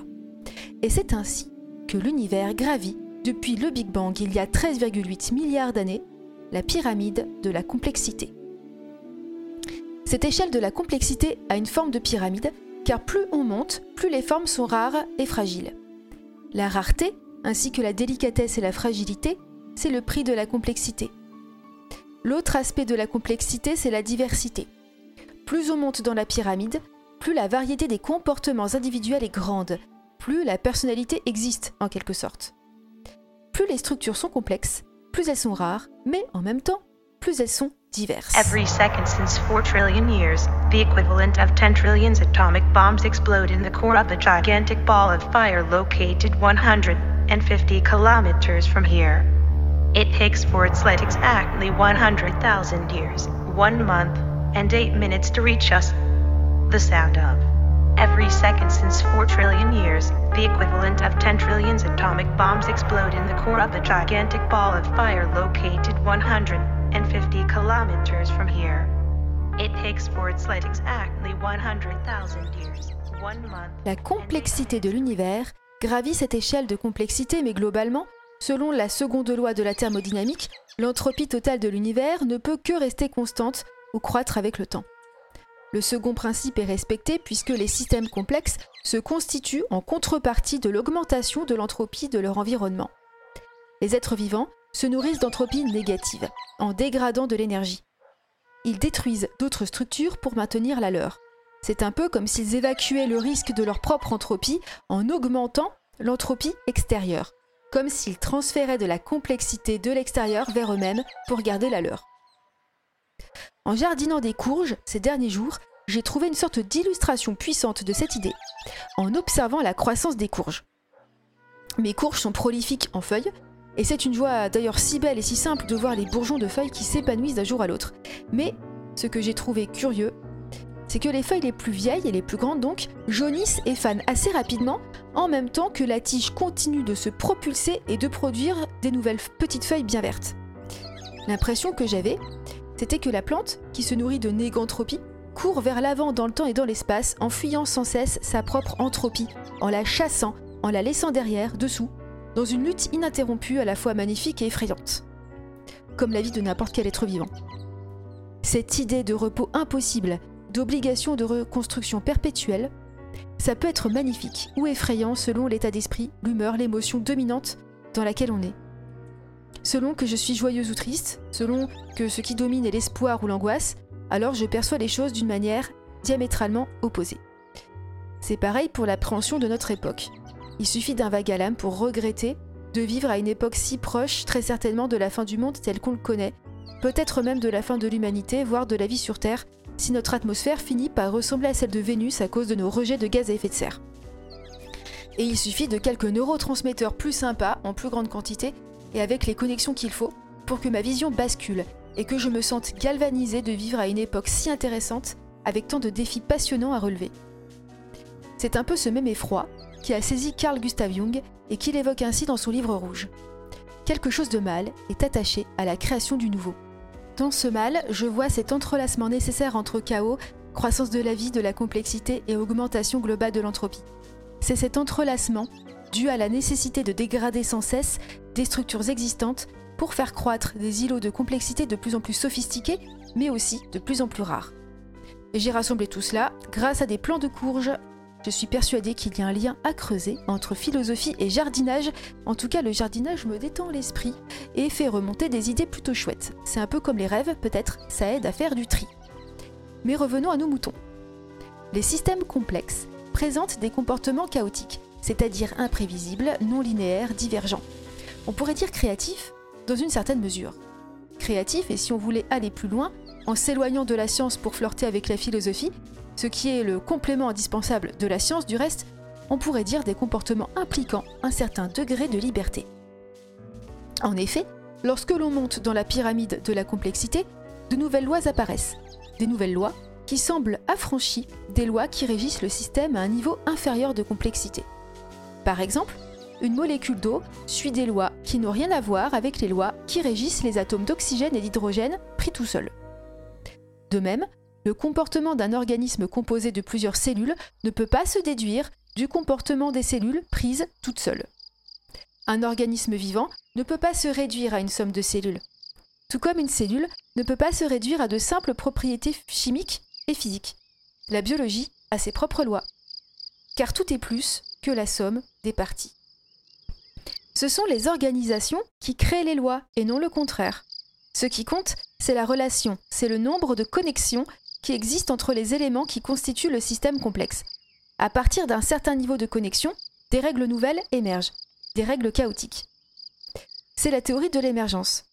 Et 0.82 0.90
c'est 0.90 1.14
ainsi 1.14 1.52
que 1.90 1.98
l'univers 1.98 2.54
gravit 2.54 2.98
depuis 3.26 3.58
le 3.58 3.72
Big 3.72 3.88
Bang 3.88 4.18
il 4.22 4.34
y 4.34 4.40
a 4.40 4.46
13,8 4.46 5.34
milliards 5.34 5.74
d'années, 5.74 6.02
la 6.54 6.64
pyramide 6.64 7.28
de 7.44 7.50
la 7.50 7.62
complexité. 7.62 8.34
Cette 10.06 10.24
échelle 10.26 10.52
de 10.52 10.60
la 10.60 10.72
complexité 10.72 11.40
a 11.50 11.58
une 11.58 11.66
forme 11.66 11.92
de 11.92 12.00
pyramide, 12.00 12.54
car 12.86 13.00
plus 13.00 13.26
on 13.32 13.44
monte, 13.44 13.82
plus 13.96 14.10
les 14.10 14.22
formes 14.22 14.48
sont 14.48 14.66
rares 14.66 15.06
et 15.18 15.26
fragiles. 15.26 15.76
La 16.54 16.70
rareté, 16.70 17.14
ainsi 17.44 17.72
que 17.72 17.82
la 17.82 17.94
délicatesse 17.94 18.58
et 18.58 18.62
la 18.62 18.72
fragilité, 18.72 19.38
c'est 19.76 19.90
le 19.90 20.02
prix 20.02 20.24
de 20.24 20.34
la 20.34 20.46
complexité. 20.46 21.12
L'autre 22.24 22.56
aspect 22.56 22.86
de 22.86 22.96
la 22.96 23.08
complexité, 23.08 23.76
c'est 23.76 23.92
la 23.92 24.04
diversité. 24.04 24.68
Plus 25.46 25.72
on 25.72 25.78
monte 25.78 26.02
dans 26.02 26.14
la 26.14 26.26
pyramide, 26.26 26.82
plus 27.20 27.34
la 27.34 27.48
variété 27.48 27.88
des 27.88 28.00
comportements 28.00 28.76
individuels 28.76 29.24
est 29.24 29.34
grande, 29.34 29.78
plus 30.20 30.44
la 30.46 30.58
personnalité 30.58 31.22
existe 31.26 31.74
en 31.80 31.90
quelque 31.90 32.14
sorte. 32.14 32.54
Plus 33.52 33.68
les 33.68 33.78
structures 33.78 34.16
sont 34.16 34.30
complexes, 34.30 34.84
plus 35.12 35.28
elles 35.28 35.38
sont 35.38 35.54
rares, 35.54 35.88
mais 36.06 36.26
en 36.34 36.42
même 36.42 36.62
temps, 36.62 36.82
plus 37.24 37.40
elles 37.40 37.50
sont 37.50 37.72
diverses. 37.94 38.36
Every 38.36 38.66
second 38.66 39.08
since 39.08 39.38
4 39.38 39.62
trillion 39.62 40.10
years, 40.10 40.46
the 40.72 40.82
equivalent 40.82 41.40
of 41.40 41.56
10 41.56 41.74
trillion 41.74 42.12
atomic 42.22 42.64
bombs 42.74 43.06
explode 43.06 43.50
in 43.50 43.62
the 43.62 43.72
core 43.72 43.96
of 43.96 44.12
a 44.12 44.18
gigantic 44.18 44.86
ball 44.86 45.10
of 45.10 45.24
fire 45.32 45.64
located 45.64 46.36
150 46.42 47.82
kilometers 47.82 48.68
from 48.68 48.84
here. 48.84 49.26
It 49.96 50.12
takes 50.12 50.44
for 50.44 50.66
its 50.66 50.84
light 50.84 51.02
exactly 51.02 51.72
100,000 51.72 52.92
years, 52.92 53.28
1 53.30 53.86
month, 53.86 54.18
and 54.54 54.74
8 54.74 54.94
minutes 54.96 55.30
to 55.32 55.42
reach 55.42 55.72
us. 55.72 55.94
The 56.72 56.80
sound 56.80 57.18
of. 57.18 57.40
Every 57.98 58.30
second 58.30 58.70
since 58.70 59.02
4 59.02 59.28
trillion 59.28 59.72
years, 59.72 60.10
the 60.36 60.52
equivalent 60.52 61.02
of 61.02 61.18
10 61.20 61.38
trillion 61.38 61.78
atomic 61.78 62.28
bombs 62.36 62.68
explode 62.68 63.14
in 63.14 63.28
the 63.28 63.36
core 63.36 63.62
of 63.62 63.74
a 63.76 63.80
gigantic 63.80 64.50
ball 64.50 64.74
of 64.74 64.86
fire 64.88 65.26
located 65.34 65.96
150 66.94 67.48
kilometers 67.48 68.30
from 68.30 68.48
here. 68.48 68.88
It 69.58 69.72
takes 69.82 70.08
for 70.08 70.30
its 70.30 70.48
light 70.48 70.64
exactly 70.64 71.34
100,000 71.42 72.54
years, 72.56 72.92
1 73.20 73.42
month. 73.48 73.72
La 73.84 73.96
complexité 73.96 74.80
de 74.80 74.92
l'univers 74.92 75.52
gravit 75.82 76.14
cette 76.14 76.36
échelle 76.36 76.68
de 76.68 76.76
complexité, 76.76 77.42
mais 77.42 77.56
globalement, 77.56 78.06
selon 78.40 78.70
la 78.70 78.90
seconde 78.90 79.32
loi 79.32 79.56
de 79.56 79.64
la 79.64 79.74
thermodynamique, 79.74 80.52
l'entropie 80.78 81.28
totale 81.28 81.60
de 81.60 81.68
l'univers 81.68 82.26
ne 82.26 82.38
peut 82.38 82.58
que 82.64 82.80
rester 82.80 83.10
constante 83.10 83.66
ou 83.96 84.00
croître 84.00 84.38
avec 84.38 84.60
le 84.60 84.68
temps. 84.68 84.84
Le 85.72 85.82
second 85.82 86.14
principe 86.14 86.60
est 86.60 86.64
respecté 86.64 87.18
puisque 87.18 87.50
les 87.50 87.68
systèmes 87.68 88.08
complexes 88.08 88.58
se 88.84 88.98
constituent 88.98 89.66
en 89.72 89.82
contrepartie 89.82 90.60
de 90.60 90.70
l'augmentation 90.70 91.46
de 91.46 91.56
l'entropie 91.56 92.08
de 92.10 92.20
leur 92.20 92.38
environnement. 92.38 92.92
Les 93.82 93.96
êtres 93.96 94.16
vivants 94.16 94.48
se 94.74 94.88
nourrissent 94.88 95.20
d'entropie 95.20 95.64
négative, 95.64 96.30
en 96.60 96.74
dégradant 96.74 97.28
de 97.28 97.36
l'énergie. 97.36 97.84
Ils 98.66 98.80
détruisent 98.80 99.30
d'autres 99.40 99.66
structures 99.66 100.18
pour 100.18 100.36
maintenir 100.36 100.80
la 100.80 100.92
leur. 100.92 101.20
C'est 101.62 101.84
un 101.84 101.92
peu 101.92 102.10
comme 102.10 102.28
s'ils 102.28 102.56
évacuaient 102.56 103.08
le 103.08 103.18
risque 103.18 103.54
de 103.54 103.64
leur 103.64 103.80
propre 103.80 104.14
entropie 104.14 104.60
en 104.90 105.10
augmentant 105.10 105.72
l'entropie 106.00 106.54
extérieure, 106.68 107.32
comme 107.72 107.90
s'ils 107.90 108.18
transféraient 108.18 108.78
de 108.78 108.86
la 108.86 109.00
complexité 109.00 109.80
de 109.80 109.92
l'extérieur 109.92 110.50
vers 110.52 110.74
eux-mêmes 110.74 111.04
pour 111.28 111.42
garder 111.42 111.70
la 111.70 111.82
leur. 111.82 112.06
En 113.66 113.76
jardinant 113.76 114.20
des 114.20 114.34
courges 114.34 114.76
ces 114.86 115.00
derniers 115.00 115.30
jours, 115.30 115.60
j'ai 115.88 116.04
trouvé 116.04 116.28
une 116.28 116.34
sorte 116.34 116.60
d'illustration 116.60 117.36
puissante 117.36 117.84
de 117.84 117.94
cette 117.94 118.16
idée, 118.16 118.34
en 118.98 119.16
observant 119.16 119.62
la 119.62 119.74
croissance 119.74 120.18
des 120.18 120.30
courges. 120.30 120.64
Mes 121.78 121.94
courges 121.94 122.20
sont 122.20 122.32
prolifiques 122.32 122.90
en 122.94 123.02
feuilles, 123.02 123.32
et 123.78 123.84
c'est 123.84 124.06
une 124.06 124.14
joie 124.14 124.50
d'ailleurs 124.50 124.80
si 124.80 125.00
belle 125.00 125.18
et 125.18 125.24
si 125.24 125.36
simple 125.36 125.66
de 125.66 125.76
voir 125.76 125.96
les 125.96 126.06
bourgeons 126.06 126.38
de 126.38 126.48
feuilles 126.48 126.70
qui 126.70 126.84
s'épanouissent 126.84 127.36
d'un 127.36 127.44
jour 127.44 127.62
à 127.62 127.68
l'autre. 127.68 127.94
Mais 128.32 128.54
ce 128.96 129.08
que 129.08 129.22
j'ai 129.22 129.34
trouvé 129.34 129.68
curieux, 129.68 130.14
c'est 130.88 131.00
que 131.00 131.10
les 131.10 131.24
feuilles 131.24 131.42
les 131.42 131.52
plus 131.52 131.72
vieilles 131.72 132.08
et 132.08 132.12
les 132.12 132.22
plus 132.22 132.38
grandes 132.38 132.60
donc 132.60 132.88
jaunissent 133.08 133.62
et 133.66 133.74
fanent 133.74 134.04
assez 134.06 134.30
rapidement, 134.30 134.80
en 135.16 135.28
même 135.28 135.50
temps 135.50 135.70
que 135.70 135.84
la 135.84 136.00
tige 136.00 136.30
continue 136.30 136.84
de 136.84 136.94
se 136.94 137.10
propulser 137.10 137.82
et 137.88 137.98
de 137.98 138.08
produire 138.08 138.68
des 138.84 138.92
nouvelles 138.92 139.18
petites 139.40 139.66
feuilles 139.66 139.84
bien 139.84 140.02
vertes. 140.02 140.36
L'impression 141.28 141.72
que 141.72 141.88
j'avais, 141.88 142.20
c'était 142.78 143.00
que 143.00 143.10
la 143.10 143.24
plante, 143.24 143.60
qui 143.72 143.82
se 143.82 143.96
nourrit 143.96 144.20
de 144.20 144.30
négantropie, 144.30 145.00
court 145.34 145.62
vers 145.62 145.82
l'avant 145.82 146.14
dans 146.14 146.28
le 146.28 146.32
temps 146.32 146.46
et 146.46 146.54
dans 146.54 146.66
l'espace 146.66 147.16
en 147.20 147.30
fuyant 147.30 147.66
sans 147.66 147.86
cesse 147.86 148.20
sa 148.22 148.44
propre 148.44 148.76
entropie, 148.78 149.28
en 149.62 149.70
la 149.70 149.84
chassant, 149.86 150.36
en 150.62 150.70
la 150.70 150.84
laissant 150.84 151.10
derrière, 151.12 151.58
dessous, 151.58 151.90
dans 152.36 152.46
une 152.46 152.64
lutte 152.64 152.90
ininterrompue 152.94 153.60
à 153.60 153.66
la 153.66 153.76
fois 153.76 153.94
magnifique 153.94 154.42
et 154.42 154.48
effrayante. 154.48 155.04
Comme 155.98 156.12
la 156.12 156.22
vie 156.22 156.32
de 156.32 156.42
n'importe 156.42 156.74
quel 156.74 156.88
être 156.88 157.06
vivant. 157.06 157.30
Cette 158.42 158.80
idée 158.80 159.04
de 159.04 159.14
repos 159.14 159.50
impossible, 159.54 160.20
d'obligation 160.52 161.16
de 161.16 161.24
reconstruction 161.24 162.02
perpétuelle, 162.02 162.72
ça 163.38 163.56
peut 163.56 163.68
être 163.68 163.90
magnifique 163.90 164.50
ou 164.58 164.68
effrayant 164.68 165.16
selon 165.16 165.48
l'état 165.48 165.72
d'esprit, 165.72 166.12
l'humeur, 166.24 166.58
l'émotion 166.58 167.00
dominante 167.00 167.58
dans 167.94 168.04
laquelle 168.04 168.32
on 168.32 168.42
est. 168.42 168.54
Selon 169.64 169.94
que 169.94 170.06
je 170.06 170.16
suis 170.16 170.36
joyeuse 170.36 170.72
ou 170.72 170.76
triste, 170.76 171.22
selon 171.32 171.68
que 171.96 172.10
ce 172.10 172.22
qui 172.22 172.36
domine 172.36 172.66
est 172.66 172.72
l'espoir 172.72 173.24
ou 173.24 173.28
l'angoisse, 173.28 173.76
alors 174.10 174.34
je 174.34 174.46
perçois 174.46 174.78
les 174.78 174.88
choses 174.88 175.14
d'une 175.14 175.28
manière 175.28 175.70
diamétralement 176.04 176.68
opposée. 176.82 177.18
C'est 178.20 178.38
pareil 178.38 178.70
pour 178.70 178.86
l'appréhension 178.86 179.40
de 179.40 179.48
notre 179.48 179.72
époque. 179.72 180.10
Il 180.60 180.68
suffit 180.68 180.96
d'un 180.96 181.10
vague 181.10 181.32
à 181.32 181.38
l'âme 181.38 181.56
pour 181.56 181.78
regretter 181.78 182.38
de 182.74 182.82
vivre 182.82 183.10
à 183.10 183.18
une 183.18 183.28
époque 183.28 183.56
si 183.56 183.78
proche, 183.78 184.26
très 184.26 184.42
certainement 184.42 184.88
de 184.88 184.98
la 184.98 185.10
fin 185.10 185.26
du 185.26 185.38
monde 185.38 185.60
tel 185.62 185.80
qu'on 185.80 185.92
le 185.92 185.98
connaît, 185.98 186.34
peut-être 186.82 187.22
même 187.22 187.40
de 187.40 187.50
la 187.50 187.62
fin 187.62 187.78
de 187.78 187.88
l'humanité, 187.88 188.44
voire 188.44 188.66
de 188.66 188.76
la 188.76 188.88
vie 188.88 188.98
sur 188.98 189.20
Terre, 189.20 189.46
si 189.78 189.92
notre 189.92 190.14
atmosphère 190.14 190.60
finit 190.60 190.90
par 190.90 191.12
ressembler 191.12 191.48
à 191.48 191.54
celle 191.54 191.72
de 191.72 191.80
Vénus 191.80 192.22
à 192.22 192.28
cause 192.28 192.48
de 192.48 192.56
nos 192.56 192.70
rejets 192.70 192.98
de 192.98 193.08
gaz 193.08 193.30
à 193.30 193.34
effet 193.34 193.50
de 193.50 193.54
serre. 193.54 193.82
Et 195.18 195.24
il 195.24 195.38
suffit 195.38 195.68
de 195.68 195.78
quelques 195.78 196.06
neurotransmetteurs 196.06 196.94
plus 196.94 197.12
sympas, 197.12 197.60
en 197.64 197.74
plus 197.74 197.90
grande 197.90 198.10
quantité, 198.10 198.54
et 198.94 199.02
avec 199.02 199.26
les 199.26 199.36
connexions 199.36 199.74
qu'il 199.74 199.92
faut, 199.92 200.12
pour 200.46 200.60
que 200.60 200.70
ma 200.70 200.82
vision 200.82 201.12
bascule 201.12 201.66
et 201.96 202.06
que 202.06 202.18
je 202.18 202.30
me 202.30 202.42
sente 202.42 202.74
galvanisée 202.80 203.42
de 203.42 203.52
vivre 203.52 203.80
à 203.80 203.88
une 203.88 204.00
époque 204.00 204.28
si 204.28 204.50
intéressante, 204.50 205.16
avec 205.46 205.68
tant 205.68 205.80
de 205.80 205.90
défis 205.90 206.22
passionnants 206.22 206.74
à 206.74 206.80
relever. 206.80 207.12
C'est 208.38 208.56
un 208.56 208.64
peu 208.64 208.76
ce 208.76 208.90
même 208.90 209.08
effroi 209.08 209.48
qui 209.84 209.94
a 209.94 210.02
saisi 210.02 210.34
Carl 210.34 210.60
Gustav 210.60 210.92
Jung 210.92 211.22
et 211.52 211.58
qu'il 211.58 211.76
évoque 211.76 212.02
ainsi 212.02 212.26
dans 212.26 212.38
son 212.38 212.50
livre 212.50 212.74
rouge. 212.74 213.10
Quelque 213.86 214.10
chose 214.10 214.30
de 214.30 214.40
mal 214.40 214.72
est 214.90 215.04
attaché 215.04 215.46
à 215.58 215.66
la 215.66 215.78
création 215.78 216.18
du 216.18 216.30
nouveau. 216.30 216.56
Dans 217.18 217.30
ce 217.30 217.48
mal, 217.48 217.84
je 217.90 218.08
vois 218.08 218.30
cet 218.30 218.52
entrelacement 218.52 219.10
nécessaire 219.10 219.56
entre 219.56 219.80
chaos, 219.80 220.18
croissance 220.54 220.90
de 220.90 221.02
la 221.02 221.14
vie, 221.14 221.30
de 221.30 221.42
la 221.42 221.54
complexité 221.54 222.24
et 222.28 222.36
augmentation 222.36 223.00
globale 223.00 223.32
de 223.32 223.42
l'entropie. 223.42 223.84
C'est 224.40 224.56
cet 224.56 224.78
entrelacement 224.78 225.48
dû 225.92 226.10
à 226.10 226.18
la 226.18 226.30
nécessité 226.30 226.84
de 226.84 226.92
dégrader 226.92 227.44
sans 227.44 227.62
cesse 227.62 228.00
des 228.34 228.46
structures 228.46 228.90
existantes 228.90 229.48
pour 229.78 229.94
faire 229.94 230.14
croître 230.14 230.54
des 230.58 230.86
îlots 230.86 231.00
de 231.00 231.10
complexité 231.10 231.66
de 231.66 231.76
plus 231.76 231.94
en 231.94 232.00
plus 232.00 232.14
sophistiqués, 232.14 232.80
mais 233.16 233.30
aussi 233.30 233.60
de 233.72 233.80
plus 233.80 234.02
en 234.02 234.08
plus 234.08 234.24
rares. 234.24 234.54
J'ai 235.34 235.52
rassemblé 235.52 235.88
tout 235.88 236.02
cela 236.02 236.32
grâce 236.52 236.82
à 236.82 236.86
des 236.86 236.98
plans 236.98 237.20
de 237.20 237.28
courge. 237.28 237.72
Je 238.26 238.30
suis 238.30 238.48
persuadée 238.48 238.94
qu'il 238.94 239.18
y 239.18 239.22
a 239.22 239.28
un 239.28 239.34
lien 239.34 239.58
à 239.66 239.74
creuser 239.74 240.18
entre 240.28 240.56
philosophie 240.56 241.14
et 241.20 241.30
jardinage. 241.30 241.92
En 242.26 242.36
tout 242.36 242.48
cas, 242.48 242.62
le 242.62 242.72
jardinage 242.72 243.26
me 243.26 243.38
détend 243.38 243.70
l'esprit 243.70 244.14
et 244.56 244.70
fait 244.70 244.88
remonter 244.88 245.28
des 245.28 245.50
idées 245.50 245.66
plutôt 245.66 245.94
chouettes. 245.94 246.32
C'est 246.46 246.62
un 246.62 246.68
peu 246.68 246.80
comme 246.80 246.98
les 246.98 247.08
rêves, 247.08 247.36
peut-être, 247.42 247.80
ça 247.90 248.14
aide 248.14 248.26
à 248.26 248.32
faire 248.32 248.56
du 248.56 248.66
tri. 248.66 248.88
Mais 249.84 249.98
revenons 249.98 250.30
à 250.30 250.38
nos 250.38 250.48
moutons. 250.48 250.72
Les 251.74 251.82
systèmes 251.82 252.24
complexes 252.24 252.88
présentent 253.12 253.60
des 253.60 253.70
comportements 253.70 254.28
chaotiques, 254.28 254.80
c'est-à-dire 255.02 255.54
imprévisibles, 255.58 256.38
non 256.40 256.62
linéaires, 256.62 257.14
divergents. 257.14 257.62
On 258.26 258.32
pourrait 258.32 258.54
dire 258.54 258.72
créatifs 258.72 259.34
dans 259.68 259.76
une 259.76 259.90
certaine 259.90 260.22
mesure. 260.22 260.54
Créatif, 261.20 261.70
et 261.70 261.78
si 261.78 261.92
on 261.92 261.98
voulait 261.98 262.26
aller 262.30 262.52
plus 262.52 262.70
loin, 262.70 262.94
en 263.28 263.36
s'éloignant 263.36 263.84
de 263.84 263.96
la 263.96 264.08
science 264.08 264.38
pour 264.38 264.56
flirter 264.56 264.86
avec 264.86 265.10
la 265.10 265.18
philosophie, 265.18 265.72
ce 266.16 266.28
qui 266.28 266.50
est 266.50 266.64
le 266.64 266.80
complément 266.80 267.30
indispensable 267.30 267.92
de 268.00 268.08
la 268.08 268.20
science 268.20 268.46
du 268.46 268.56
reste, 268.56 268.86
on 269.30 269.38
pourrait 269.38 269.64
dire 269.64 269.84
des 269.84 269.96
comportements 269.96 270.50
impliquant 270.56 271.04
un 271.24 271.32
certain 271.32 271.68
degré 271.68 272.08
de 272.08 272.18
liberté. 272.18 272.66
En 274.02 274.18
effet, 274.18 274.46
lorsque 274.84 275.12
l'on 275.12 275.32
monte 275.32 275.60
dans 275.60 275.74
la 275.74 275.84
pyramide 275.84 276.42
de 276.44 276.54
la 276.54 276.64
complexité, 276.64 277.26
de 277.70 277.76
nouvelles 277.76 278.06
lois 278.06 278.28
apparaissent, 278.28 278.76
des 279.20 279.28
nouvelles 279.28 279.54
lois 279.54 279.74
qui 280.06 280.18
semblent 280.18 280.60
affranchies 280.68 281.28
des 281.56 281.66
lois 281.66 281.88
qui 281.88 282.06
régissent 282.06 282.42
le 282.42 282.50
système 282.50 282.96
à 282.96 283.02
un 283.02 283.08
niveau 283.08 283.38
inférieur 283.46 283.94
de 283.94 284.04
complexité. 284.04 284.64
Par 285.46 285.62
exemple, 285.62 285.96
une 286.42 286.56
molécule 286.56 287.00
d'eau 287.00 287.22
suit 287.48 287.72
des 287.72 287.86
lois 287.86 288.12
qui 288.24 288.38
n'ont 288.38 288.52
rien 288.52 288.72
à 288.72 288.82
voir 288.82 289.14
avec 289.14 289.40
les 289.40 289.48
lois 289.48 289.74
qui 289.88 290.02
régissent 290.02 290.44
les 290.44 290.58
atomes 290.58 290.84
d'oxygène 290.84 291.36
et 291.36 291.42
d'hydrogène 291.42 292.00
pris 292.18 292.32
tout 292.32 292.46
seuls. 292.46 292.72
De 293.92 294.00
même, 294.00 294.26
le 294.66 294.74
comportement 294.74 295.36
d'un 295.36 295.54
organisme 295.54 296.08
composé 296.08 296.52
de 296.52 296.62
plusieurs 296.62 296.96
cellules 296.96 297.36
ne 297.64 297.70
peut 297.70 297.88
pas 297.88 298.06
se 298.06 298.20
déduire 298.20 298.70
du 298.96 299.08
comportement 299.08 299.72
des 299.72 299.84
cellules 299.84 300.24
prises 300.32 300.66
toutes 300.82 301.00
seules. 301.00 301.26
Un 302.28 302.44
organisme 302.44 302.96
vivant 302.96 303.30
ne 303.56 303.64
peut 303.64 303.78
pas 303.78 303.94
se 303.94 304.08
réduire 304.08 304.54
à 304.54 304.60
une 304.60 304.70
somme 304.70 304.92
de 304.92 305.02
cellules, 305.02 305.42
tout 306.10 306.20
comme 306.20 306.40
une 306.40 306.50
cellule 306.50 306.88
ne 307.16 307.24
peut 307.24 307.36
pas 307.36 307.52
se 307.52 307.66
réduire 307.66 308.00
à 308.00 308.08
de 308.08 308.20
simples 308.20 308.54
propriétés 308.54 309.16
chimiques 309.28 309.82
et 310.08 310.14
physiques. 310.14 310.56
La 311.10 311.22
biologie 311.22 311.72
a 311.92 311.98
ses 311.98 312.12
propres 312.12 312.44
lois, 312.44 312.64
car 313.56 313.74
tout 313.74 313.92
est 313.94 313.98
plus 313.98 314.44
que 314.62 314.72
la 314.72 314.86
somme 314.86 315.22
des 315.44 315.54
parties. 315.54 315.94
Ce 317.36 317.48
sont 317.48 317.66
les 317.66 317.88
organisations 317.88 318.62
qui 318.80 318.96
créent 318.96 319.24
les 319.24 319.36
lois 319.36 319.64
et 319.76 319.86
non 319.86 319.98
le 319.98 320.10
contraire. 320.10 320.66
Ce 321.16 321.26
qui 321.26 321.46
compte, 321.46 321.76
c'est 322.00 322.14
la 322.14 322.26
relation, 322.26 322.78
c'est 322.90 323.08
le 323.08 323.18
nombre 323.18 323.56
de 323.56 323.64
connexions 323.64 324.26
qui 324.64 324.72
existent 324.72 325.14
entre 325.14 325.34
les 325.34 325.54
éléments 325.54 325.86
qui 325.86 326.02
constituent 326.02 326.50
le 326.50 326.60
système 326.60 327.00
complexe. 327.00 327.44
À 328.00 328.10
partir 328.10 328.48
d'un 328.48 328.62
certain 328.62 328.96
niveau 328.96 329.18
de 329.18 329.28
connexion, 329.28 329.74
des 330.10 330.20
règles 330.20 330.46
nouvelles 330.46 330.82
émergent, 330.92 331.34
des 331.76 331.84
règles 331.84 332.12
chaotiques. 332.12 332.66
C'est 333.76 333.92
la 333.92 334.02
théorie 334.02 334.30
de 334.30 334.40
l'émergence, 334.40 335.04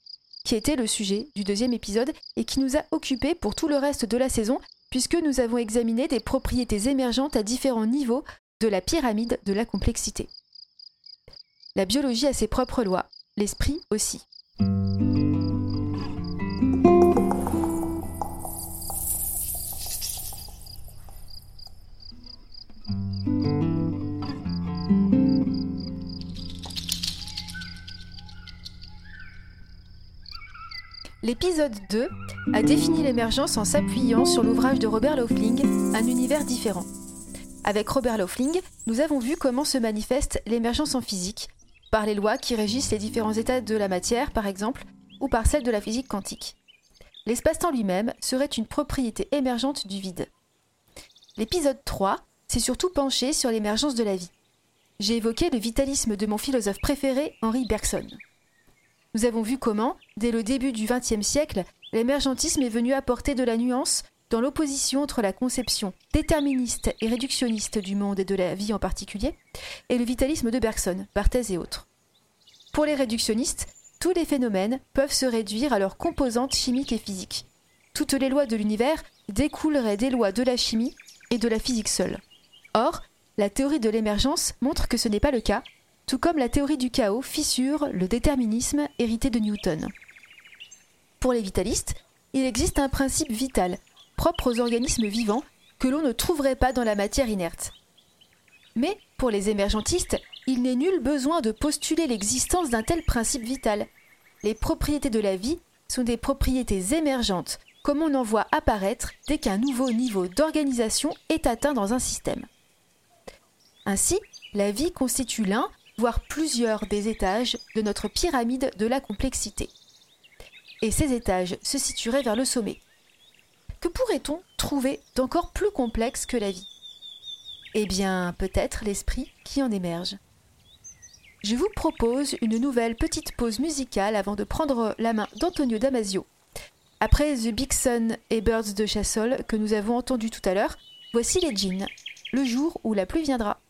qui 0.44 0.54
était 0.54 0.76
le 0.76 0.86
sujet 0.86 1.28
du 1.34 1.44
deuxième 1.44 1.72
épisode 1.72 2.12
et 2.36 2.44
qui 2.44 2.60
nous 2.60 2.76
a 2.76 2.84
occupés 2.92 3.34
pour 3.34 3.54
tout 3.54 3.68
le 3.68 3.76
reste 3.76 4.04
de 4.04 4.16
la 4.16 4.28
saison, 4.28 4.58
puisque 4.90 5.16
nous 5.16 5.40
avons 5.40 5.58
examiné 5.58 6.08
des 6.08 6.20
propriétés 6.20 6.88
émergentes 6.88 7.36
à 7.36 7.42
différents 7.42 7.86
niveaux 7.86 8.24
de 8.60 8.68
la 8.68 8.80
pyramide 8.80 9.38
de 9.44 9.52
la 9.52 9.64
complexité. 9.64 10.28
La 11.76 11.84
biologie 11.84 12.26
a 12.26 12.32
ses 12.32 12.48
propres 12.48 12.84
lois, 12.84 13.08
l'esprit 13.36 13.80
aussi. 13.90 14.20
L'épisode 31.30 31.76
2 31.90 32.08
a 32.54 32.62
défini 32.64 33.04
l'émergence 33.04 33.56
en 33.56 33.64
s'appuyant 33.64 34.24
sur 34.24 34.42
l'ouvrage 34.42 34.80
de 34.80 34.88
Robert 34.88 35.14
Laufling, 35.14 35.64
Un 35.94 36.04
univers 36.08 36.44
différent. 36.44 36.84
Avec 37.62 37.88
Robert 37.88 38.18
Laufling, 38.18 38.60
nous 38.88 38.98
avons 38.98 39.20
vu 39.20 39.36
comment 39.36 39.62
se 39.62 39.78
manifeste 39.78 40.42
l'émergence 40.44 40.96
en 40.96 41.00
physique, 41.00 41.48
par 41.92 42.04
les 42.04 42.16
lois 42.16 42.36
qui 42.36 42.56
régissent 42.56 42.90
les 42.90 42.98
différents 42.98 43.32
états 43.32 43.60
de 43.60 43.76
la 43.76 43.86
matière, 43.86 44.32
par 44.32 44.48
exemple, 44.48 44.82
ou 45.20 45.28
par 45.28 45.46
celles 45.46 45.62
de 45.62 45.70
la 45.70 45.80
physique 45.80 46.08
quantique. 46.08 46.56
L'espace-temps 47.26 47.70
lui-même 47.70 48.12
serait 48.20 48.46
une 48.46 48.66
propriété 48.66 49.28
émergente 49.30 49.86
du 49.86 50.00
vide. 50.00 50.26
L'épisode 51.36 51.78
3 51.84 52.16
s'est 52.48 52.58
surtout 52.58 52.90
penché 52.90 53.32
sur 53.32 53.52
l'émergence 53.52 53.94
de 53.94 54.02
la 54.02 54.16
vie. 54.16 54.32
J'ai 54.98 55.18
évoqué 55.18 55.48
le 55.50 55.60
vitalisme 55.60 56.16
de 56.16 56.26
mon 56.26 56.38
philosophe 56.38 56.80
préféré, 56.80 57.36
Henri 57.40 57.66
Bergson. 57.68 58.08
Nous 59.14 59.24
avons 59.24 59.42
vu 59.42 59.58
comment, 59.58 59.96
dès 60.16 60.30
le 60.30 60.44
début 60.44 60.70
du 60.70 60.86
XXe 60.86 61.26
siècle, 61.26 61.64
l'émergentisme 61.92 62.62
est 62.62 62.68
venu 62.68 62.92
apporter 62.92 63.34
de 63.34 63.42
la 63.42 63.56
nuance 63.56 64.04
dans 64.30 64.40
l'opposition 64.40 65.02
entre 65.02 65.20
la 65.20 65.32
conception 65.32 65.92
déterministe 66.12 66.94
et 67.00 67.08
réductionniste 67.08 67.78
du 67.78 67.96
monde 67.96 68.20
et 68.20 68.24
de 68.24 68.36
la 68.36 68.54
vie 68.54 68.72
en 68.72 68.78
particulier, 68.78 69.34
et 69.88 69.98
le 69.98 70.04
vitalisme 70.04 70.52
de 70.52 70.58
Bergson, 70.60 71.06
Barthez 71.12 71.52
et 71.52 71.58
autres. 71.58 71.88
Pour 72.72 72.84
les 72.84 72.94
réductionnistes, 72.94 73.66
tous 73.98 74.12
les 74.12 74.24
phénomènes 74.24 74.78
peuvent 74.92 75.12
se 75.12 75.26
réduire 75.26 75.72
à 75.72 75.80
leurs 75.80 75.96
composantes 75.96 76.54
chimiques 76.54 76.92
et 76.92 76.98
physiques. 76.98 77.46
Toutes 77.94 78.12
les 78.12 78.28
lois 78.28 78.46
de 78.46 78.54
l'univers 78.54 79.02
découleraient 79.28 79.96
des 79.96 80.10
lois 80.10 80.30
de 80.30 80.44
la 80.44 80.56
chimie 80.56 80.94
et 81.30 81.38
de 81.38 81.48
la 81.48 81.58
physique 81.58 81.88
seule. 81.88 82.20
Or, 82.74 83.02
la 83.38 83.50
théorie 83.50 83.80
de 83.80 83.90
l'émergence 83.90 84.54
montre 84.60 84.86
que 84.86 84.96
ce 84.96 85.08
n'est 85.08 85.18
pas 85.18 85.32
le 85.32 85.40
cas, 85.40 85.64
tout 86.10 86.18
comme 86.18 86.38
la 86.38 86.48
théorie 86.48 86.76
du 86.76 86.90
chaos 86.90 87.22
fissure 87.22 87.88
le 87.92 88.08
déterminisme 88.08 88.88
hérité 88.98 89.30
de 89.30 89.38
Newton. 89.38 89.86
Pour 91.20 91.32
les 91.32 91.40
vitalistes, 91.40 91.94
il 92.32 92.44
existe 92.44 92.80
un 92.80 92.88
principe 92.88 93.30
vital, 93.30 93.78
propre 94.16 94.50
aux 94.50 94.58
organismes 94.58 95.06
vivants, 95.06 95.44
que 95.78 95.86
l'on 95.86 96.02
ne 96.02 96.10
trouverait 96.10 96.56
pas 96.56 96.72
dans 96.72 96.82
la 96.82 96.96
matière 96.96 97.28
inerte. 97.28 97.70
Mais, 98.74 98.98
pour 99.18 99.30
les 99.30 99.50
émergentistes, 99.50 100.20
il 100.48 100.62
n'est 100.62 100.74
nul 100.74 100.98
besoin 100.98 101.42
de 101.42 101.52
postuler 101.52 102.08
l'existence 102.08 102.70
d'un 102.70 102.82
tel 102.82 103.04
principe 103.04 103.44
vital. 103.44 103.86
Les 104.42 104.54
propriétés 104.54 105.10
de 105.10 105.20
la 105.20 105.36
vie 105.36 105.60
sont 105.86 106.02
des 106.02 106.16
propriétés 106.16 106.92
émergentes, 106.92 107.60
comme 107.84 108.02
on 108.02 108.16
en 108.16 108.24
voit 108.24 108.48
apparaître 108.50 109.12
dès 109.28 109.38
qu'un 109.38 109.58
nouveau 109.58 109.92
niveau 109.92 110.26
d'organisation 110.26 111.14
est 111.28 111.46
atteint 111.46 111.72
dans 111.72 111.94
un 111.94 112.00
système. 112.00 112.46
Ainsi, 113.86 114.18
la 114.54 114.72
vie 114.72 114.90
constitue 114.90 115.44
l'un, 115.44 115.70
voire 116.00 116.20
plusieurs 116.20 116.86
des 116.86 117.08
étages 117.08 117.58
de 117.76 117.82
notre 117.82 118.08
pyramide 118.08 118.72
de 118.78 118.86
la 118.86 119.00
complexité. 119.00 119.68
Et 120.80 120.90
ces 120.90 121.12
étages 121.12 121.58
se 121.62 121.76
situeraient 121.76 122.22
vers 122.22 122.36
le 122.36 122.46
sommet. 122.46 122.80
Que 123.80 123.88
pourrait-on 123.88 124.40
trouver 124.56 125.00
d'encore 125.14 125.50
plus 125.50 125.70
complexe 125.70 126.24
que 126.24 126.38
la 126.38 126.50
vie? 126.50 126.66
Eh 127.74 127.84
bien, 127.84 128.34
peut-être 128.38 128.82
l'esprit 128.82 129.30
qui 129.44 129.62
en 129.62 129.70
émerge. 129.70 130.16
Je 131.44 131.54
vous 131.54 131.68
propose 131.76 132.34
une 132.40 132.56
nouvelle 132.56 132.96
petite 132.96 133.36
pause 133.36 133.58
musicale 133.58 134.16
avant 134.16 134.36
de 134.36 134.44
prendre 134.44 134.94
la 134.98 135.12
main 135.12 135.28
d'Antonio 135.36 135.78
Damasio. 135.78 136.24
Après 137.00 137.34
The 137.34 137.48
Big 137.48 137.74
Sun 137.74 138.16
et 138.30 138.40
Birds 138.40 138.72
de 138.74 138.86
Chassol 138.86 139.44
que 139.46 139.56
nous 139.56 139.74
avons 139.74 139.98
entendu 139.98 140.30
tout 140.30 140.46
à 140.48 140.54
l'heure, 140.54 140.78
voici 141.12 141.40
les 141.40 141.54
jeans, 141.54 141.86
le 142.32 142.44
jour 142.44 142.80
où 142.84 142.94
la 142.94 143.04
pluie 143.04 143.22
viendra. 143.22 143.60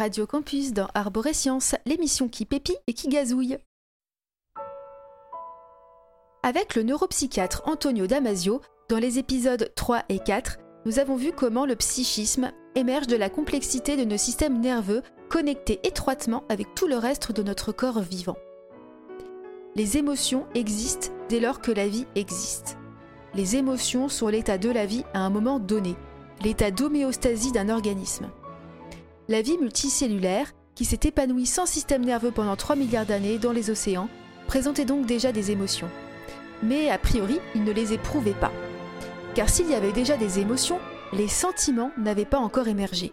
Radio 0.00 0.26
Campus 0.26 0.72
dans 0.72 0.88
Arborescience, 0.94 1.74
l'émission 1.84 2.30
qui 2.30 2.46
pépit 2.46 2.78
et 2.86 2.94
qui 2.94 3.08
gazouille. 3.08 3.58
Avec 6.42 6.74
le 6.74 6.84
neuropsychiatre 6.84 7.60
Antonio 7.66 8.06
Damasio, 8.06 8.62
dans 8.88 8.96
les 8.96 9.18
épisodes 9.18 9.70
3 9.76 10.04
et 10.08 10.18
4, 10.18 10.56
nous 10.86 11.00
avons 11.00 11.16
vu 11.16 11.32
comment 11.32 11.66
le 11.66 11.76
psychisme 11.76 12.50
émerge 12.76 13.08
de 13.08 13.16
la 13.16 13.28
complexité 13.28 13.98
de 13.98 14.04
nos 14.04 14.16
systèmes 14.16 14.58
nerveux 14.58 15.02
connectés 15.28 15.80
étroitement 15.86 16.44
avec 16.48 16.74
tout 16.74 16.86
le 16.86 16.96
reste 16.96 17.32
de 17.32 17.42
notre 17.42 17.70
corps 17.70 18.00
vivant. 18.00 18.38
Les 19.76 19.98
émotions 19.98 20.46
existent 20.54 21.12
dès 21.28 21.40
lors 21.40 21.60
que 21.60 21.72
la 21.72 21.88
vie 21.88 22.06
existe. 22.14 22.78
Les 23.34 23.56
émotions 23.56 24.08
sont 24.08 24.28
l'état 24.28 24.56
de 24.56 24.70
la 24.70 24.86
vie 24.86 25.04
à 25.12 25.18
un 25.18 25.28
moment 25.28 25.58
donné, 25.58 25.94
l'état 26.42 26.70
d'homéostasie 26.70 27.52
d'un 27.52 27.68
organisme. 27.68 28.30
La 29.30 29.42
vie 29.42 29.58
multicellulaire, 29.58 30.52
qui 30.74 30.84
s'est 30.84 30.98
épanouie 31.04 31.46
sans 31.46 31.64
système 31.64 32.04
nerveux 32.04 32.32
pendant 32.32 32.56
3 32.56 32.74
milliards 32.74 33.06
d'années 33.06 33.38
dans 33.38 33.52
les 33.52 33.70
océans, 33.70 34.08
présentait 34.48 34.84
donc 34.84 35.06
déjà 35.06 35.30
des 35.30 35.52
émotions. 35.52 35.88
Mais 36.64 36.90
a 36.90 36.98
priori, 36.98 37.38
il 37.54 37.62
ne 37.62 37.70
les 37.70 37.92
éprouvait 37.92 38.32
pas. 38.32 38.50
Car 39.36 39.48
s'il 39.48 39.70
y 39.70 39.74
avait 39.74 39.92
déjà 39.92 40.16
des 40.16 40.40
émotions, 40.40 40.80
les 41.12 41.28
sentiments 41.28 41.92
n'avaient 41.96 42.24
pas 42.24 42.40
encore 42.40 42.66
émergé. 42.66 43.12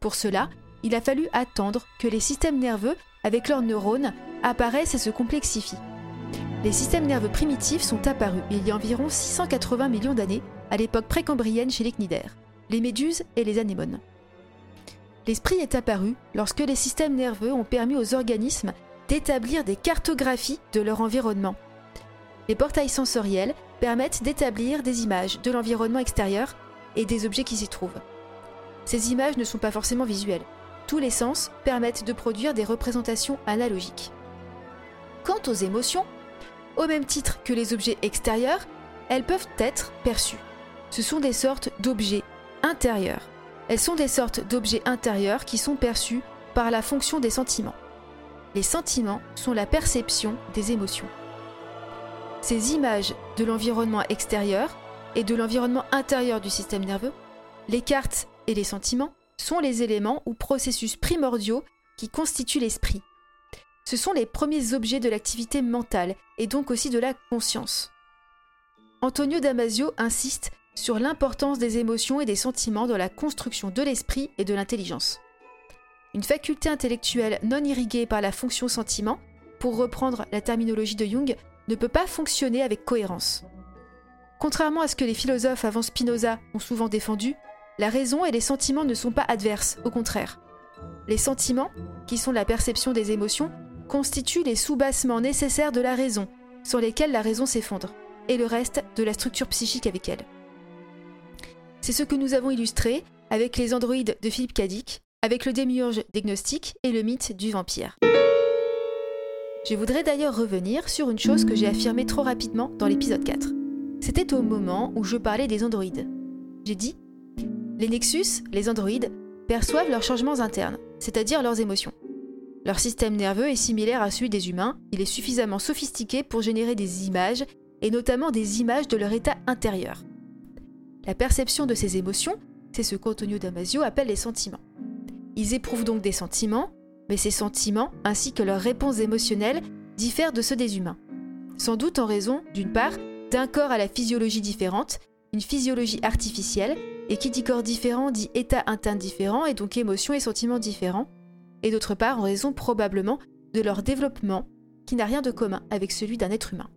Pour 0.00 0.16
cela, 0.16 0.50
il 0.82 0.96
a 0.96 1.00
fallu 1.00 1.28
attendre 1.32 1.86
que 2.00 2.08
les 2.08 2.18
systèmes 2.18 2.58
nerveux, 2.58 2.96
avec 3.22 3.46
leurs 3.46 3.62
neurones, 3.62 4.14
apparaissent 4.42 4.96
et 4.96 4.98
se 4.98 5.10
complexifient. 5.10 5.78
Les 6.64 6.72
systèmes 6.72 7.06
nerveux 7.06 7.30
primitifs 7.30 7.82
sont 7.82 8.08
apparus 8.08 8.42
il 8.50 8.66
y 8.66 8.72
a 8.72 8.74
environ 8.74 9.08
680 9.08 9.88
millions 9.88 10.14
d'années, 10.14 10.42
à 10.72 10.76
l'époque 10.76 11.06
précambrienne 11.06 11.70
chez 11.70 11.84
les 11.84 11.92
cnidaires, 11.92 12.34
les 12.70 12.80
méduses 12.80 13.22
et 13.36 13.44
les 13.44 13.60
anémones. 13.60 14.00
L'esprit 15.28 15.56
est 15.56 15.74
apparu 15.74 16.14
lorsque 16.34 16.60
les 16.60 16.74
systèmes 16.74 17.14
nerveux 17.14 17.52
ont 17.52 17.62
permis 17.62 17.96
aux 17.96 18.14
organismes 18.14 18.72
d'établir 19.08 19.62
des 19.62 19.76
cartographies 19.76 20.58
de 20.72 20.80
leur 20.80 21.02
environnement. 21.02 21.54
Les 22.48 22.54
portails 22.54 22.88
sensoriels 22.88 23.54
permettent 23.78 24.22
d'établir 24.22 24.82
des 24.82 25.02
images 25.02 25.38
de 25.42 25.50
l'environnement 25.50 25.98
extérieur 25.98 26.56
et 26.96 27.04
des 27.04 27.26
objets 27.26 27.44
qui 27.44 27.58
s'y 27.58 27.68
trouvent. 27.68 28.00
Ces 28.86 29.12
images 29.12 29.36
ne 29.36 29.44
sont 29.44 29.58
pas 29.58 29.70
forcément 29.70 30.06
visuelles. 30.06 30.40
Tous 30.86 30.98
les 30.98 31.10
sens 31.10 31.50
permettent 31.62 32.06
de 32.06 32.14
produire 32.14 32.54
des 32.54 32.64
représentations 32.64 33.38
analogiques. 33.46 34.10
Quant 35.24 35.42
aux 35.46 35.52
émotions, 35.52 36.06
au 36.78 36.86
même 36.86 37.04
titre 37.04 37.42
que 37.44 37.52
les 37.52 37.74
objets 37.74 37.98
extérieurs, 38.00 38.66
elles 39.10 39.24
peuvent 39.24 39.48
être 39.58 39.92
perçues. 40.04 40.40
Ce 40.88 41.02
sont 41.02 41.20
des 41.20 41.34
sortes 41.34 41.68
d'objets 41.80 42.22
intérieurs. 42.62 43.28
Elles 43.68 43.78
sont 43.78 43.94
des 43.94 44.08
sortes 44.08 44.46
d'objets 44.48 44.82
intérieurs 44.86 45.44
qui 45.44 45.58
sont 45.58 45.76
perçus 45.76 46.22
par 46.54 46.70
la 46.70 46.82
fonction 46.82 47.20
des 47.20 47.30
sentiments. 47.30 47.74
Les 48.54 48.62
sentiments 48.62 49.20
sont 49.34 49.52
la 49.52 49.66
perception 49.66 50.36
des 50.54 50.72
émotions. 50.72 51.08
Ces 52.40 52.72
images 52.72 53.14
de 53.36 53.44
l'environnement 53.44 54.02
extérieur 54.08 54.76
et 55.14 55.24
de 55.24 55.34
l'environnement 55.34 55.84
intérieur 55.92 56.40
du 56.40 56.48
système 56.48 56.84
nerveux, 56.84 57.12
les 57.68 57.82
cartes 57.82 58.28
et 58.46 58.54
les 58.54 58.64
sentiments 58.64 59.12
sont 59.36 59.58
les 59.58 59.82
éléments 59.82 60.22
ou 60.24 60.34
processus 60.34 60.96
primordiaux 60.96 61.62
qui 61.98 62.08
constituent 62.08 62.60
l'esprit. 62.60 63.02
Ce 63.84 63.96
sont 63.96 64.12
les 64.12 64.26
premiers 64.26 64.74
objets 64.74 65.00
de 65.00 65.08
l'activité 65.08 65.62
mentale 65.62 66.14
et 66.38 66.46
donc 66.46 66.70
aussi 66.70 66.90
de 66.90 66.98
la 66.98 67.14
conscience. 67.30 67.90
Antonio 69.02 69.40
Damasio 69.40 69.92
insiste 69.98 70.50
sur 70.78 70.98
l'importance 70.98 71.58
des 71.58 71.78
émotions 71.78 72.20
et 72.20 72.24
des 72.24 72.36
sentiments 72.36 72.86
dans 72.86 72.96
la 72.96 73.08
construction 73.08 73.70
de 73.70 73.82
l'esprit 73.82 74.30
et 74.38 74.44
de 74.44 74.54
l'intelligence. 74.54 75.20
Une 76.14 76.22
faculté 76.22 76.68
intellectuelle 76.68 77.40
non 77.42 77.62
irriguée 77.64 78.06
par 78.06 78.20
la 78.20 78.32
fonction 78.32 78.68
sentiment, 78.68 79.18
pour 79.58 79.76
reprendre 79.76 80.24
la 80.30 80.40
terminologie 80.40 80.94
de 80.94 81.04
Jung, 81.04 81.36
ne 81.66 81.74
peut 81.74 81.88
pas 81.88 82.06
fonctionner 82.06 82.62
avec 82.62 82.84
cohérence. 82.84 83.44
Contrairement 84.38 84.82
à 84.82 84.88
ce 84.88 84.94
que 84.94 85.04
les 85.04 85.14
philosophes 85.14 85.64
avant 85.64 85.82
Spinoza 85.82 86.38
ont 86.54 86.60
souvent 86.60 86.88
défendu, 86.88 87.34
la 87.78 87.90
raison 87.90 88.24
et 88.24 88.30
les 88.30 88.40
sentiments 88.40 88.84
ne 88.84 88.94
sont 88.94 89.10
pas 89.10 89.24
adverses, 89.26 89.78
au 89.84 89.90
contraire. 89.90 90.40
Les 91.08 91.18
sentiments, 91.18 91.70
qui 92.06 92.18
sont 92.18 92.32
la 92.32 92.44
perception 92.44 92.92
des 92.92 93.10
émotions, 93.10 93.50
constituent 93.88 94.44
les 94.44 94.56
sous-bassements 94.56 95.20
nécessaires 95.20 95.72
de 95.72 95.80
la 95.80 95.96
raison, 95.96 96.28
sur 96.62 96.78
lesquels 96.78 97.10
la 97.12 97.22
raison 97.22 97.46
s'effondre, 97.46 97.92
et 98.28 98.36
le 98.36 98.46
reste 98.46 98.84
de 98.94 99.02
la 99.02 99.12
structure 99.12 99.48
psychique 99.48 99.86
avec 99.86 100.08
elle. 100.08 100.24
C'est 101.88 101.94
ce 101.94 102.02
que 102.02 102.16
nous 102.16 102.34
avons 102.34 102.50
illustré 102.50 103.02
avec 103.30 103.56
les 103.56 103.72
androïdes 103.72 104.18
de 104.20 104.28
Philippe 104.28 104.52
Cadic, 104.52 105.00
avec 105.22 105.46
le 105.46 105.54
démiurge 105.54 106.02
d'Egnostic 106.12 106.74
et 106.82 106.92
le 106.92 107.00
mythe 107.00 107.34
du 107.34 107.50
vampire. 107.50 107.96
Je 109.66 109.74
voudrais 109.74 110.02
d'ailleurs 110.02 110.36
revenir 110.36 110.86
sur 110.90 111.08
une 111.08 111.18
chose 111.18 111.46
que 111.46 111.54
j'ai 111.56 111.66
affirmée 111.66 112.04
trop 112.04 112.20
rapidement 112.20 112.70
dans 112.78 112.88
l'épisode 112.88 113.24
4. 113.24 113.48
C'était 114.02 114.34
au 114.34 114.42
moment 114.42 114.92
où 114.96 115.02
je 115.02 115.16
parlais 115.16 115.46
des 115.46 115.64
androïdes. 115.64 116.06
J'ai 116.66 116.74
dit 116.74 116.94
Les 117.78 117.88
Nexus, 117.88 118.44
les 118.52 118.68
androïdes, 118.68 119.10
perçoivent 119.46 119.88
leurs 119.88 120.02
changements 120.02 120.40
internes, 120.40 120.76
c'est-à-dire 120.98 121.42
leurs 121.42 121.60
émotions. 121.60 121.92
Leur 122.66 122.80
système 122.80 123.16
nerveux 123.16 123.48
est 123.48 123.56
similaire 123.56 124.02
à 124.02 124.10
celui 124.10 124.28
des 124.28 124.50
humains, 124.50 124.78
il 124.92 125.00
est 125.00 125.06
suffisamment 125.06 125.58
sophistiqué 125.58 126.22
pour 126.22 126.42
générer 126.42 126.74
des 126.74 127.06
images, 127.06 127.46
et 127.80 127.90
notamment 127.90 128.30
des 128.30 128.60
images 128.60 128.88
de 128.88 128.98
leur 128.98 129.14
état 129.14 129.36
intérieur. 129.46 130.02
La 131.08 131.14
perception 131.14 131.64
de 131.64 131.72
ces 131.72 131.96
émotions, 131.96 132.34
c'est 132.70 132.82
ce 132.82 132.94
qu'Antonio 132.94 133.38
Damasio 133.38 133.80
appelle 133.80 134.08
les 134.08 134.14
sentiments. 134.14 134.60
Ils 135.36 135.54
éprouvent 135.54 135.84
donc 135.84 136.02
des 136.02 136.12
sentiments, 136.12 136.68
mais 137.08 137.16
ces 137.16 137.30
sentiments, 137.30 137.92
ainsi 138.04 138.34
que 138.34 138.42
leurs 138.42 138.60
réponses 138.60 138.98
émotionnelles, 138.98 139.62
diffèrent 139.96 140.34
de 140.34 140.42
ceux 140.42 140.54
des 140.54 140.76
humains. 140.76 140.98
Sans 141.56 141.76
doute 141.76 141.98
en 141.98 142.04
raison, 142.04 142.42
d'une 142.52 142.74
part, 142.74 142.92
d'un 143.30 143.46
corps 143.46 143.70
à 143.70 143.78
la 143.78 143.88
physiologie 143.88 144.42
différente, 144.42 144.98
une 145.32 145.40
physiologie 145.40 145.98
artificielle, 146.02 146.76
et 147.08 147.16
qui 147.16 147.30
dit 147.30 147.42
corps 147.42 147.62
différent 147.62 148.10
dit 148.10 148.28
état 148.34 148.64
interne 148.66 148.98
différent, 148.98 149.46
et 149.46 149.54
donc 149.54 149.78
émotions 149.78 150.12
et 150.12 150.20
sentiments 150.20 150.58
différents, 150.58 151.08
et 151.62 151.70
d'autre 151.70 151.94
part 151.94 152.18
en 152.18 152.24
raison 152.24 152.52
probablement 152.52 153.18
de 153.54 153.62
leur 153.62 153.82
développement 153.82 154.46
qui 154.84 154.94
n'a 154.94 155.06
rien 155.06 155.22
de 155.22 155.30
commun 155.30 155.62
avec 155.70 155.90
celui 155.90 156.18
d'un 156.18 156.30
être 156.30 156.52
humain. 156.52 156.68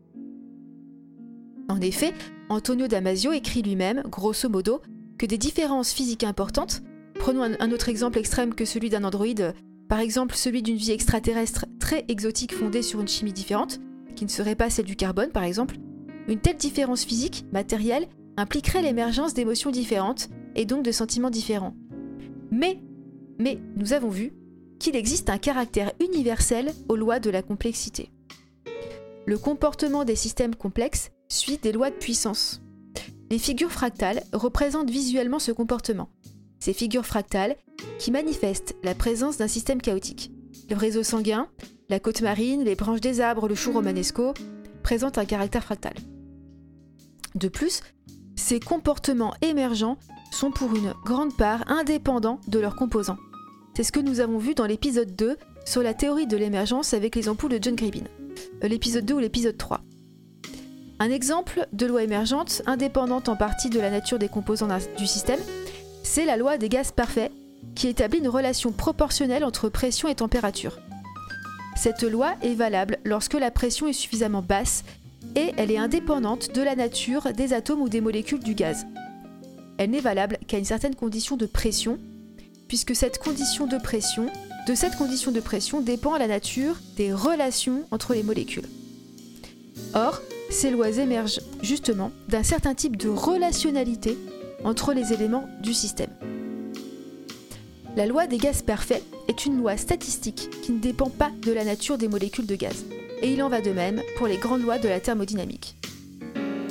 En 1.67 1.82
effet, 1.82 2.13
Antonio 2.52 2.90
Damasio 2.90 3.32
écrit 3.32 3.62
lui-même, 3.62 4.04
grosso 4.08 4.50
modo, 4.50 4.82
que 5.18 5.26
des 5.26 5.38
différences 5.38 5.94
physiques 5.94 6.26
importantes, 6.26 6.82
prenons 7.16 7.44
un, 7.44 7.72
autre 7.72 7.88
exemple 7.88 8.20
extrême 8.20 8.54
que 8.54 8.66
celui 8.66 8.90
d'un 8.90 9.06
androïde, 9.06 9.54
par 9.88 10.02
exemple 10.02 10.36
celui 10.36 10.62
d'une 10.62 10.76
vie 10.76 10.92
extraterrestre 10.92 11.66
très 11.80 12.04
exotique 12.10 12.54
fondée 12.54 12.82
sur 12.82 13.00
une 13.00 13.08
chimie 13.08 13.32
différente, 13.32 13.80
qui 14.18 14.26
ne 14.26 14.30
serait 14.30 14.58
pas 14.58 14.70
celle 14.70 14.84
du 14.84 14.98
carbone 14.98 15.30
par 15.30 15.44
exemple, 15.44 15.78
une 16.28 16.42
telle 16.42 16.58
différence 16.58 17.06
physique, 17.06 17.46
matérielle, 17.54 18.10
impliquerait 18.36 18.82
l'émergence 18.82 19.34
d'émotions 19.34 19.72
différentes 19.72 20.28
et 20.56 20.66
donc 20.66 20.84
de 20.84 20.92
sentiments 20.92 21.30
différents. 21.30 21.78
Mais, 22.52 22.82
mais, 23.40 23.60
nous 23.78 23.94
avons 23.94 24.10
vu 24.10 24.34
qu'il 24.78 24.98
existe 24.98 25.30
un 25.30 25.38
caractère 25.38 25.94
universel 26.02 26.74
aux 26.90 26.98
lois 26.98 27.22
de 27.22 27.30
la 27.30 27.44
complexité. 27.44 28.12
Le 29.26 29.38
comportement 29.38 30.04
des 30.04 30.18
systèmes 30.18 30.56
complexes 30.56 31.12
suit 31.32 31.58
des 31.58 31.72
lois 31.72 31.89
de 31.89 31.96
puissance. 31.96 32.62
Les 33.30 33.39
figures 33.39 33.72
fractales 33.72 34.24
représentent 34.34 34.89
visuellement 34.89 35.39
ce 35.39 35.52
comportement. 35.52 36.10
Ces 36.60 36.74
figures 36.74 37.06
fractales 37.06 37.56
qui 37.98 38.12
manifestent 38.12 38.76
la 38.84 38.94
présence 38.94 39.38
d'un 39.38 39.48
système 39.48 39.82
chaotique. 39.82 40.32
Le 40.70 40.76
réseau 40.76 41.04
sanguin, 41.04 41.48
la 41.89 42.00
côte 42.00 42.22
marine, 42.22 42.63
les 42.63 42.76
branches 42.76 43.02
des 43.02 43.22
arbres, 43.22 43.48
le 43.48 43.56
chou 43.56 43.72
romanesco 43.72 44.34
présentent 44.84 45.17
un 45.17 45.26
caractère 45.26 45.63
fractal. 45.63 45.94
De 47.36 47.48
plus, 47.48 47.82
ces 48.36 48.60
comportements 48.60 49.34
émergents 49.41 49.98
sont 50.32 50.52
pour 50.52 50.76
une 50.76 50.94
grande 51.06 51.36
part 51.36 51.63
indépendants 51.72 52.41
de 52.48 52.60
leurs 52.60 52.76
composants. 52.76 53.17
C'est 53.76 53.84
ce 53.84 53.91
que 53.94 54.02
nous 54.02 54.20
avons 54.20 54.38
vu 54.38 54.54
dans 54.54 54.65
l'épisode 54.65 55.15
2 55.15 55.38
sur 55.65 55.82
la 55.82 55.94
théorie 55.94 56.28
de 56.28 56.36
l'émergence 56.36 56.94
avec 56.94 57.15
les 57.15 57.30
ampoules 57.30 57.52
de 57.52 57.60
John 57.62 57.76
Gribin. 57.76 58.04
Euh, 58.63 58.67
l'épisode 58.67 59.06
2 59.06 59.13
ou 59.13 59.20
l'épisode 59.20 59.58
3. 59.58 59.82
Un 61.02 61.10
exemple 61.10 61.66
de 61.74 61.88
loi 61.88 62.04
émergente, 62.04 62.62
indépendante 62.68 63.28
en 63.28 63.36
partie 63.36 63.72
de 63.72 63.80
la 63.80 63.90
nature 63.90 64.20
des 64.20 64.30
composants 64.30 64.68
du 65.00 65.08
système, 65.08 65.40
c'est 66.04 66.26
la 66.26 66.38
loi 66.38 66.60
des 66.60 66.70
gaz 66.70 66.92
parfaits, 66.92 67.32
qui 67.74 67.88
établit 67.88 68.20
une 68.20 68.28
relation 68.28 68.72
proportionnelle 68.72 69.44
entre 69.44 69.68
pression 69.68 70.10
et 70.10 70.14
température. 70.14 70.78
Cette 71.76 72.04
loi 72.04 72.36
est 72.44 72.54
valable 72.54 73.00
lorsque 73.04 73.34
la 73.34 73.50
pression 73.50 73.88
est 73.88 73.94
suffisamment 73.94 74.44
basse 74.44 74.84
et 75.36 75.54
elle 75.58 75.72
est 75.72 75.80
indépendante 75.80 76.54
de 76.54 76.62
la 76.62 76.76
nature 76.76 77.34
des 77.34 77.54
atomes 77.54 77.82
ou 77.82 77.90
des 77.90 78.00
molécules 78.00 78.44
du 78.44 78.54
gaz. 78.54 78.86
Elle 79.80 79.90
n'est 79.90 80.02
valable 80.02 80.38
qu'à 80.48 80.60
une 80.60 80.66
certaine 80.66 80.94
condition 80.94 81.36
de 81.36 81.48
pression, 81.48 81.98
puisque 82.68 82.96
cette 82.96 83.18
condition 83.18 83.66
de 83.66 83.80
pression, 83.80 84.28
de 84.68 84.76
cette 84.76 84.98
condition 84.98 85.32
de 85.32 85.40
pression 85.40 85.82
dépend 85.82 86.16
la 86.20 86.28
nature 86.28 86.76
des 86.96 87.12
relations 87.12 87.88
entre 87.90 88.14
les 88.14 88.22
molécules. 88.22 88.70
Or, 89.96 90.22
ces 90.52 90.70
lois 90.70 90.90
émergent 90.90 91.42
justement 91.62 92.12
d'un 92.28 92.44
certain 92.44 92.76
type 92.76 92.98
de 92.98 93.10
relationnalité 93.10 94.18
entre 94.64 94.94
les 94.94 95.14
éléments 95.14 95.48
du 95.62 95.74
système. 95.74 96.12
La 97.96 98.06
loi 98.06 98.28
des 98.28 98.38
gaz 98.38 98.62
parfaits 98.62 99.04
est 99.28 99.46
une 99.46 99.58
loi 99.58 99.76
statistique 99.78 100.50
qui 100.62 100.72
ne 100.72 100.80
dépend 100.80 101.10
pas 101.10 101.32
de 101.42 101.52
la 101.52 101.64
nature 101.64 101.98
des 101.98 102.08
molécules 102.08 102.46
de 102.46 102.56
gaz. 102.56 102.86
Et 103.22 103.34
il 103.34 103.44
en 103.44 103.50
va 103.50 103.62
de 103.62 103.72
même 103.72 104.02
pour 104.18 104.28
les 104.28 104.38
grandes 104.38 104.62
lois 104.62 104.78
de 104.78 104.88
la 104.88 105.00
thermodynamique. 105.00 105.76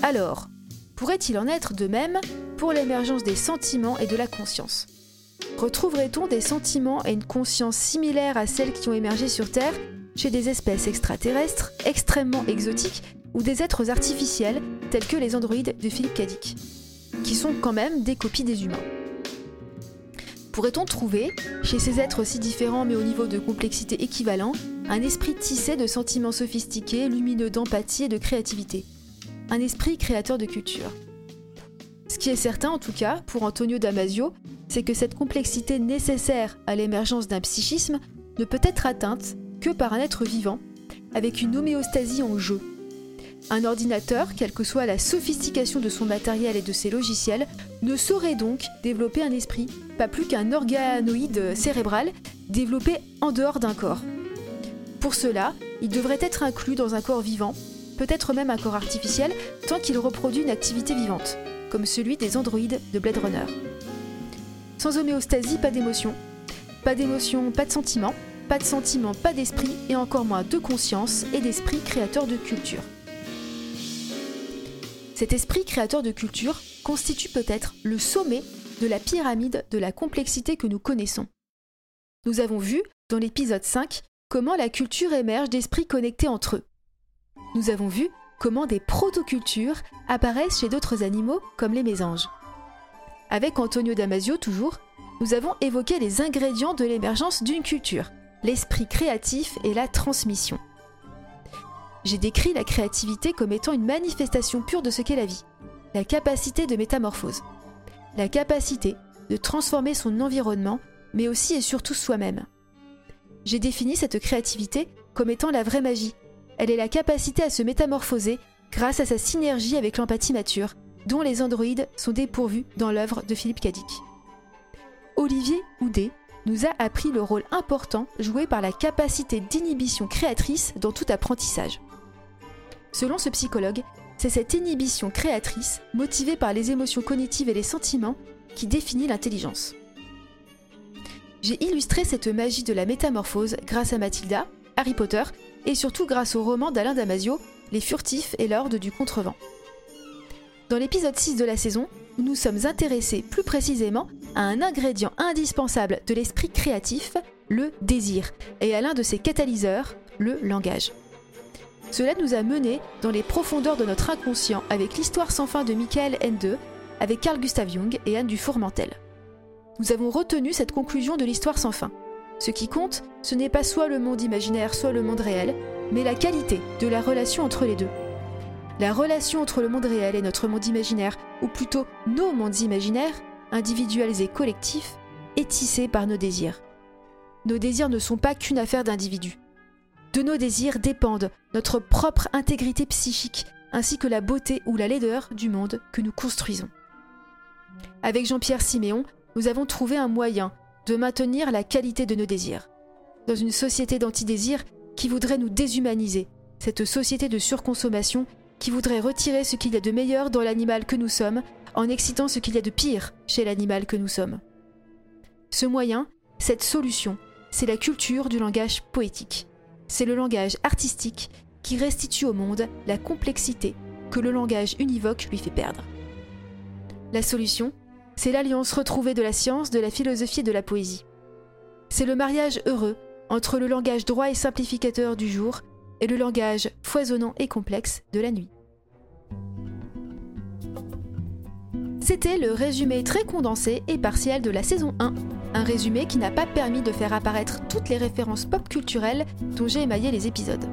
Alors, 0.02 0.48
pourrait-il 0.96 1.38
en 1.38 1.46
être 1.46 1.74
de 1.74 1.86
même 1.86 2.18
pour 2.56 2.72
l'émergence 2.72 3.22
des 3.22 3.36
sentiments 3.36 3.98
et 3.98 4.06
de 4.06 4.16
la 4.16 4.26
conscience? 4.26 4.86
Retrouverait-on 5.58 6.26
des 6.26 6.40
sentiments 6.40 7.04
et 7.04 7.12
une 7.12 7.24
conscience 7.24 7.76
similaires 7.76 8.36
à 8.36 8.46
celles 8.46 8.72
qui 8.72 8.88
ont 8.88 8.94
émergé 8.94 9.28
sur 9.28 9.50
Terre 9.50 9.74
chez 10.16 10.30
des 10.30 10.48
espèces 10.48 10.86
extraterrestres 10.86 11.72
extrêmement 11.84 12.44
exotiques 12.46 13.02
ou 13.34 13.42
des 13.42 13.62
êtres 13.62 13.90
artificiels 13.90 14.62
tels 14.90 15.06
que 15.06 15.16
les 15.16 15.36
androïdes 15.36 15.76
de 15.78 15.88
Philippe 15.88 16.14
Cadic, 16.14 16.56
qui 17.22 17.34
sont 17.34 17.52
quand 17.60 17.72
même 17.72 18.02
des 18.02 18.16
copies 18.16 18.44
des 18.44 18.64
humains. 18.64 18.76
Pourrait-on 20.52 20.84
trouver, 20.84 21.30
chez 21.62 21.78
ces 21.78 22.00
êtres 22.00 22.24
si 22.24 22.38
différents 22.38 22.84
mais 22.84 22.96
au 22.96 23.02
niveau 23.02 23.26
de 23.26 23.38
complexité 23.38 24.02
équivalent, 24.02 24.52
un 24.88 25.00
esprit 25.00 25.34
tissé 25.34 25.76
de 25.76 25.86
sentiments 25.86 26.32
sophistiqués, 26.32 27.08
lumineux 27.08 27.50
d'empathie 27.50 28.04
et 28.04 28.08
de 28.08 28.18
créativité? 28.18 28.84
Un 29.50 29.60
esprit 29.60 29.96
créateur 29.96 30.38
de 30.38 30.46
culture. 30.46 30.90
Ce 32.08 32.18
qui 32.18 32.30
est 32.30 32.36
certain 32.36 32.70
en 32.70 32.78
tout 32.78 32.92
cas, 32.92 33.22
pour 33.26 33.44
Antonio 33.44 33.78
Damasio, 33.78 34.34
c'est 34.68 34.82
que 34.82 34.94
cette 34.94 35.14
complexité 35.14 35.78
nécessaire 35.78 36.58
à 36.66 36.74
l'émergence 36.74 37.28
d'un 37.28 37.40
psychisme 37.40 38.00
ne 38.38 38.44
peut 38.44 38.60
être 38.62 38.86
atteinte 38.86 39.36
que 39.60 39.70
par 39.70 39.92
un 39.92 39.98
être 39.98 40.24
vivant, 40.24 40.58
avec 41.14 41.42
une 41.42 41.56
homéostasie 41.56 42.22
en 42.22 42.38
jeu. 42.38 42.60
Un 43.48 43.64
ordinateur, 43.64 44.34
quelle 44.36 44.52
que 44.52 44.64
soit 44.64 44.86
la 44.86 44.98
sophistication 44.98 45.80
de 45.80 45.88
son 45.88 46.04
matériel 46.04 46.56
et 46.56 46.62
de 46.62 46.72
ses 46.72 46.90
logiciels, 46.90 47.46
ne 47.82 47.96
saurait 47.96 48.34
donc 48.34 48.64
développer 48.82 49.22
un 49.22 49.32
esprit, 49.32 49.66
pas 49.96 50.08
plus 50.08 50.26
qu'un 50.26 50.52
organoïde 50.52 51.56
cérébral 51.56 52.12
développé 52.48 52.98
en 53.20 53.32
dehors 53.32 53.58
d'un 53.58 53.74
corps. 53.74 54.02
Pour 55.00 55.14
cela, 55.14 55.54
il 55.80 55.88
devrait 55.88 56.18
être 56.20 56.42
inclus 56.42 56.74
dans 56.74 56.94
un 56.94 57.00
corps 57.00 57.22
vivant, 57.22 57.54
peut-être 57.96 58.34
même 58.34 58.50
un 58.50 58.58
corps 58.58 58.74
artificiel, 58.74 59.32
tant 59.66 59.78
qu'il 59.78 59.98
reproduit 59.98 60.42
une 60.42 60.50
activité 60.50 60.94
vivante, 60.94 61.38
comme 61.70 61.86
celui 61.86 62.16
des 62.16 62.36
androïdes 62.36 62.80
de 62.92 62.98
Blade 62.98 63.18
Runner. 63.18 63.46
Sans 64.78 64.98
homéostasie, 64.98 65.58
pas 65.58 65.70
d'émotion. 65.70 66.14
Pas 66.84 66.94
d'émotion, 66.94 67.50
pas 67.50 67.64
de 67.64 67.72
sentiment. 67.72 68.14
Pas 68.48 68.58
de 68.58 68.64
sentiment, 68.64 69.14
pas 69.14 69.32
d'esprit, 69.32 69.76
et 69.88 69.94
encore 69.94 70.24
moins 70.24 70.42
de 70.42 70.58
conscience 70.58 71.24
et 71.32 71.40
d'esprit 71.40 71.78
créateur 71.78 72.26
de 72.26 72.36
culture. 72.36 72.82
Cet 75.20 75.34
esprit 75.34 75.66
créateur 75.66 76.02
de 76.02 76.12
culture 76.12 76.58
constitue 76.82 77.28
peut-être 77.28 77.74
le 77.84 77.98
sommet 77.98 78.42
de 78.80 78.86
la 78.86 78.98
pyramide 78.98 79.66
de 79.70 79.76
la 79.76 79.92
complexité 79.92 80.56
que 80.56 80.66
nous 80.66 80.78
connaissons. 80.78 81.26
Nous 82.24 82.40
avons 82.40 82.56
vu, 82.56 82.82
dans 83.10 83.18
l'épisode 83.18 83.62
5, 83.62 84.00
comment 84.30 84.56
la 84.56 84.70
culture 84.70 85.12
émerge 85.12 85.50
d'esprits 85.50 85.86
connectés 85.86 86.26
entre 86.26 86.56
eux. 86.56 86.66
Nous 87.54 87.68
avons 87.68 87.88
vu 87.88 88.08
comment 88.38 88.64
des 88.64 88.80
protocultures 88.80 89.82
apparaissent 90.08 90.60
chez 90.60 90.70
d'autres 90.70 91.02
animaux 91.02 91.42
comme 91.58 91.74
les 91.74 91.82
mésanges. 91.82 92.30
Avec 93.28 93.58
Antonio 93.58 93.92
Damasio 93.92 94.38
toujours, 94.38 94.78
nous 95.20 95.34
avons 95.34 95.52
évoqué 95.60 95.98
les 95.98 96.22
ingrédients 96.22 96.72
de 96.72 96.86
l'émergence 96.86 97.42
d'une 97.42 97.62
culture, 97.62 98.10
l'esprit 98.42 98.88
créatif 98.88 99.58
et 99.64 99.74
la 99.74 99.86
transmission. 99.86 100.58
J'ai 102.04 102.18
décrit 102.18 102.54
la 102.54 102.64
créativité 102.64 103.32
comme 103.32 103.52
étant 103.52 103.72
une 103.72 103.84
manifestation 103.84 104.62
pure 104.62 104.82
de 104.82 104.90
ce 104.90 105.02
qu'est 105.02 105.16
la 105.16 105.26
vie, 105.26 105.44
la 105.94 106.04
capacité 106.04 106.66
de 106.66 106.76
métamorphose, 106.76 107.42
la 108.16 108.28
capacité 108.28 108.96
de 109.28 109.36
transformer 109.36 109.94
son 109.94 110.20
environnement, 110.20 110.80
mais 111.12 111.28
aussi 111.28 111.54
et 111.54 111.60
surtout 111.60 111.94
soi-même. 111.94 112.46
J'ai 113.44 113.58
défini 113.58 113.96
cette 113.96 114.18
créativité 114.18 114.88
comme 115.14 115.30
étant 115.30 115.50
la 115.50 115.62
vraie 115.62 115.80
magie. 115.80 116.14
Elle 116.58 116.70
est 116.70 116.76
la 116.76 116.88
capacité 116.88 117.42
à 117.42 117.50
se 117.50 117.62
métamorphoser 117.62 118.38
grâce 118.72 119.00
à 119.00 119.06
sa 119.06 119.18
synergie 119.18 119.76
avec 119.76 119.96
l'empathie 119.98 120.32
mature, 120.32 120.74
dont 121.06 121.22
les 121.22 121.42
androïdes 121.42 121.88
sont 121.96 122.12
dépourvus 122.12 122.64
dans 122.76 122.92
l'œuvre 122.92 123.22
de 123.26 123.34
Philippe 123.34 123.60
Cadic. 123.60 123.86
Olivier 125.16 125.60
Houdet 125.80 126.10
nous 126.46 126.66
a 126.66 126.70
appris 126.78 127.10
le 127.12 127.20
rôle 127.20 127.44
important 127.50 128.06
joué 128.18 128.46
par 128.46 128.60
la 128.60 128.72
capacité 128.72 129.40
d'inhibition 129.40 130.06
créatrice 130.06 130.72
dans 130.76 130.92
tout 130.92 131.06
apprentissage. 131.08 131.80
Selon 132.92 133.18
ce 133.18 133.28
psychologue, 133.28 133.82
c'est 134.18 134.30
cette 134.30 134.54
inhibition 134.54 135.10
créatrice, 135.10 135.80
motivée 135.94 136.36
par 136.36 136.52
les 136.52 136.70
émotions 136.70 137.02
cognitives 137.02 137.48
et 137.48 137.54
les 137.54 137.62
sentiments, 137.62 138.16
qui 138.54 138.66
définit 138.66 139.06
l'intelligence. 139.06 139.74
J'ai 141.42 141.62
illustré 141.64 142.04
cette 142.04 142.26
magie 142.26 142.64
de 142.64 142.72
la 142.72 142.84
métamorphose 142.84 143.56
grâce 143.64 143.92
à 143.92 143.98
Mathilda, 143.98 144.46
Harry 144.76 144.94
Potter, 144.94 145.22
et 145.66 145.74
surtout 145.74 146.06
grâce 146.06 146.36
au 146.36 146.44
roman 146.44 146.70
d'Alain 146.70 146.94
Damasio, 146.94 147.38
Les 147.72 147.80
Furtifs 147.80 148.34
et 148.38 148.48
l'Ordre 148.48 148.78
du 148.78 148.92
Contrevent. 148.92 149.34
Dans 150.68 150.78
l'épisode 150.78 151.18
6 151.18 151.36
de 151.36 151.44
la 151.44 151.56
saison, 151.56 151.88
nous 152.18 152.24
nous 152.24 152.34
sommes 152.34 152.66
intéressés 152.66 153.22
plus 153.22 153.42
précisément 153.42 154.08
à 154.34 154.42
un 154.42 154.60
ingrédient 154.60 155.12
indispensable 155.16 156.00
de 156.06 156.14
l'esprit 156.14 156.50
créatif, 156.50 157.16
le 157.48 157.72
désir, 157.80 158.30
et 158.60 158.74
à 158.74 158.80
l'un 158.80 158.94
de 158.94 159.02
ses 159.02 159.18
catalyseurs, 159.18 159.96
le 160.18 160.38
langage. 160.42 160.92
Cela 161.90 162.14
nous 162.14 162.34
a 162.34 162.42
menés 162.42 162.80
dans 163.02 163.10
les 163.10 163.22
profondeurs 163.22 163.76
de 163.76 163.84
notre 163.84 164.10
inconscient 164.10 164.62
avec 164.70 164.96
l'histoire 164.96 165.32
sans 165.32 165.46
fin 165.46 165.64
de 165.64 165.74
Michael 165.74 166.18
Ende, 166.24 166.56
avec 167.00 167.20
Carl 167.20 167.40
Gustav 167.40 167.68
Jung 167.68 167.98
et 168.06 168.16
Anne 168.16 168.28
Dufour-Mantel. 168.28 168.90
Nous 169.80 169.92
avons 169.92 170.10
retenu 170.10 170.52
cette 170.52 170.72
conclusion 170.72 171.16
de 171.16 171.24
l'histoire 171.24 171.58
sans 171.58 171.72
fin. 171.72 171.90
Ce 172.38 172.50
qui 172.50 172.68
compte, 172.68 173.02
ce 173.22 173.34
n'est 173.34 173.48
pas 173.48 173.64
soit 173.64 173.88
le 173.88 173.98
monde 173.98 174.22
imaginaire, 174.22 174.74
soit 174.74 174.92
le 174.92 175.02
monde 175.02 175.20
réel, 175.20 175.54
mais 175.90 176.04
la 176.04 176.14
qualité 176.14 176.60
de 176.80 176.86
la 176.86 177.00
relation 177.00 177.44
entre 177.44 177.64
les 177.64 177.76
deux. 177.76 177.88
La 178.78 178.92
relation 178.92 179.42
entre 179.42 179.60
le 179.60 179.68
monde 179.68 179.86
réel 179.86 180.14
et 180.14 180.22
notre 180.22 180.46
monde 180.46 180.66
imaginaire, 180.66 181.16
ou 181.42 181.48
plutôt 181.48 181.86
nos 182.06 182.32
mondes 182.32 182.60
imaginaires, 182.60 183.14
individuels 183.52 184.22
et 184.22 184.28
collectifs, 184.28 184.96
est 185.36 185.48
tissée 185.48 185.88
par 185.88 186.06
nos 186.06 186.16
désirs. 186.16 186.62
Nos 187.46 187.58
désirs 187.58 187.88
ne 187.88 187.98
sont 187.98 188.16
pas 188.16 188.34
qu'une 188.34 188.58
affaire 188.58 188.84
d'individus. 188.84 189.39
De 190.12 190.22
nos 190.22 190.36
désirs 190.36 190.78
dépendent 190.80 191.30
notre 191.54 191.78
propre 191.78 192.28
intégrité 192.32 192.84
psychique, 192.86 193.46
ainsi 193.72 193.96
que 193.96 194.08
la 194.08 194.20
beauté 194.20 194.60
ou 194.66 194.76
la 194.76 194.88
laideur 194.88 195.28
du 195.32 195.48
monde 195.48 195.80
que 195.92 196.00
nous 196.00 196.12
construisons. 196.12 196.68
Avec 198.02 198.26
Jean-Pierre 198.26 198.62
Siméon, 198.62 199.04
nous 199.36 199.46
avons 199.46 199.66
trouvé 199.66 199.96
un 199.96 200.08
moyen 200.08 200.52
de 200.86 200.96
maintenir 200.96 201.52
la 201.52 201.62
qualité 201.62 202.06
de 202.06 202.16
nos 202.16 202.26
désirs. 202.26 202.68
Dans 203.28 203.36
une 203.36 203.52
société 203.52 203.98
d'antidésir 203.98 204.64
qui 204.96 205.08
voudrait 205.08 205.38
nous 205.38 205.48
déshumaniser, 205.48 206.26
cette 206.58 206.84
société 206.84 207.28
de 207.28 207.38
surconsommation 207.38 208.26
qui 208.58 208.70
voudrait 208.70 209.00
retirer 209.00 209.44
ce 209.44 209.56
qu'il 209.56 209.72
y 209.74 209.76
a 209.76 209.80
de 209.80 209.90
meilleur 209.92 210.30
dans 210.30 210.42
l'animal 210.42 210.84
que 210.84 210.96
nous 210.96 211.08
sommes 211.08 211.42
en 211.74 211.88
excitant 211.88 212.26
ce 212.26 212.40
qu'il 212.40 212.54
y 212.54 212.58
a 212.58 212.62
de 212.62 212.70
pire 212.70 213.12
chez 213.26 213.44
l'animal 213.44 213.86
que 213.86 213.96
nous 213.96 214.08
sommes. 214.08 214.40
Ce 215.50 215.66
moyen, 215.66 216.08
cette 216.38 216.62
solution, 216.62 217.16
c'est 217.50 217.66
la 217.66 217.76
culture 217.76 218.28
du 218.28 218.38
langage 218.38 218.82
poétique. 218.92 219.46
C'est 219.90 220.04
le 220.04 220.14
langage 220.14 220.56
artistique 220.62 221.30
qui 221.64 221.76
restitue 221.76 222.24
au 222.24 222.32
monde 222.32 222.68
la 222.86 222.96
complexité 222.96 223.74
que 224.12 224.20
le 224.20 224.30
langage 224.30 224.76
univoque 224.78 225.26
lui 225.32 225.36
fait 225.36 225.50
perdre. 225.50 225.82
La 227.12 227.22
solution, 227.22 227.72
c'est 228.14 228.30
l'alliance 228.30 228.72
retrouvée 228.72 229.14
de 229.14 229.22
la 229.22 229.32
science, 229.32 229.70
de 229.70 229.80
la 229.80 229.90
philosophie 229.90 230.40
et 230.40 230.44
de 230.44 230.52
la 230.52 230.62
poésie. 230.62 231.04
C'est 231.88 232.06
le 232.06 232.14
mariage 232.14 232.62
heureux 232.66 232.96
entre 233.30 233.58
le 233.58 233.66
langage 233.66 234.04
droit 234.04 234.30
et 234.30 234.34
simplificateur 234.34 235.16
du 235.16 235.28
jour 235.28 235.62
et 236.00 236.06
le 236.06 236.16
langage 236.16 236.70
foisonnant 236.84 237.34
et 237.40 237.48
complexe 237.48 238.04
de 238.12 238.20
la 238.20 238.30
nuit. 238.30 238.48
C'était 242.10 242.38
le 242.38 242.50
résumé 242.50 243.04
très 243.04 243.22
condensé 243.22 243.84
et 243.86 243.96
partiel 243.96 244.42
de 244.42 244.50
la 244.50 244.64
saison 244.64 244.96
1, 244.98 245.14
un 245.54 245.62
résumé 245.62 246.06
qui 246.06 246.18
n'a 246.18 246.32
pas 246.32 246.44
permis 246.44 246.82
de 246.82 246.90
faire 246.90 247.12
apparaître 247.12 247.60
toutes 247.68 247.88
les 247.88 247.98
références 247.98 248.46
pop 248.46 248.68
culturelles 248.68 249.26
dont 249.40 249.68
j'ai 249.68 249.82
émaillé 249.82 250.10
les 250.10 250.26
épisodes. 250.26 250.64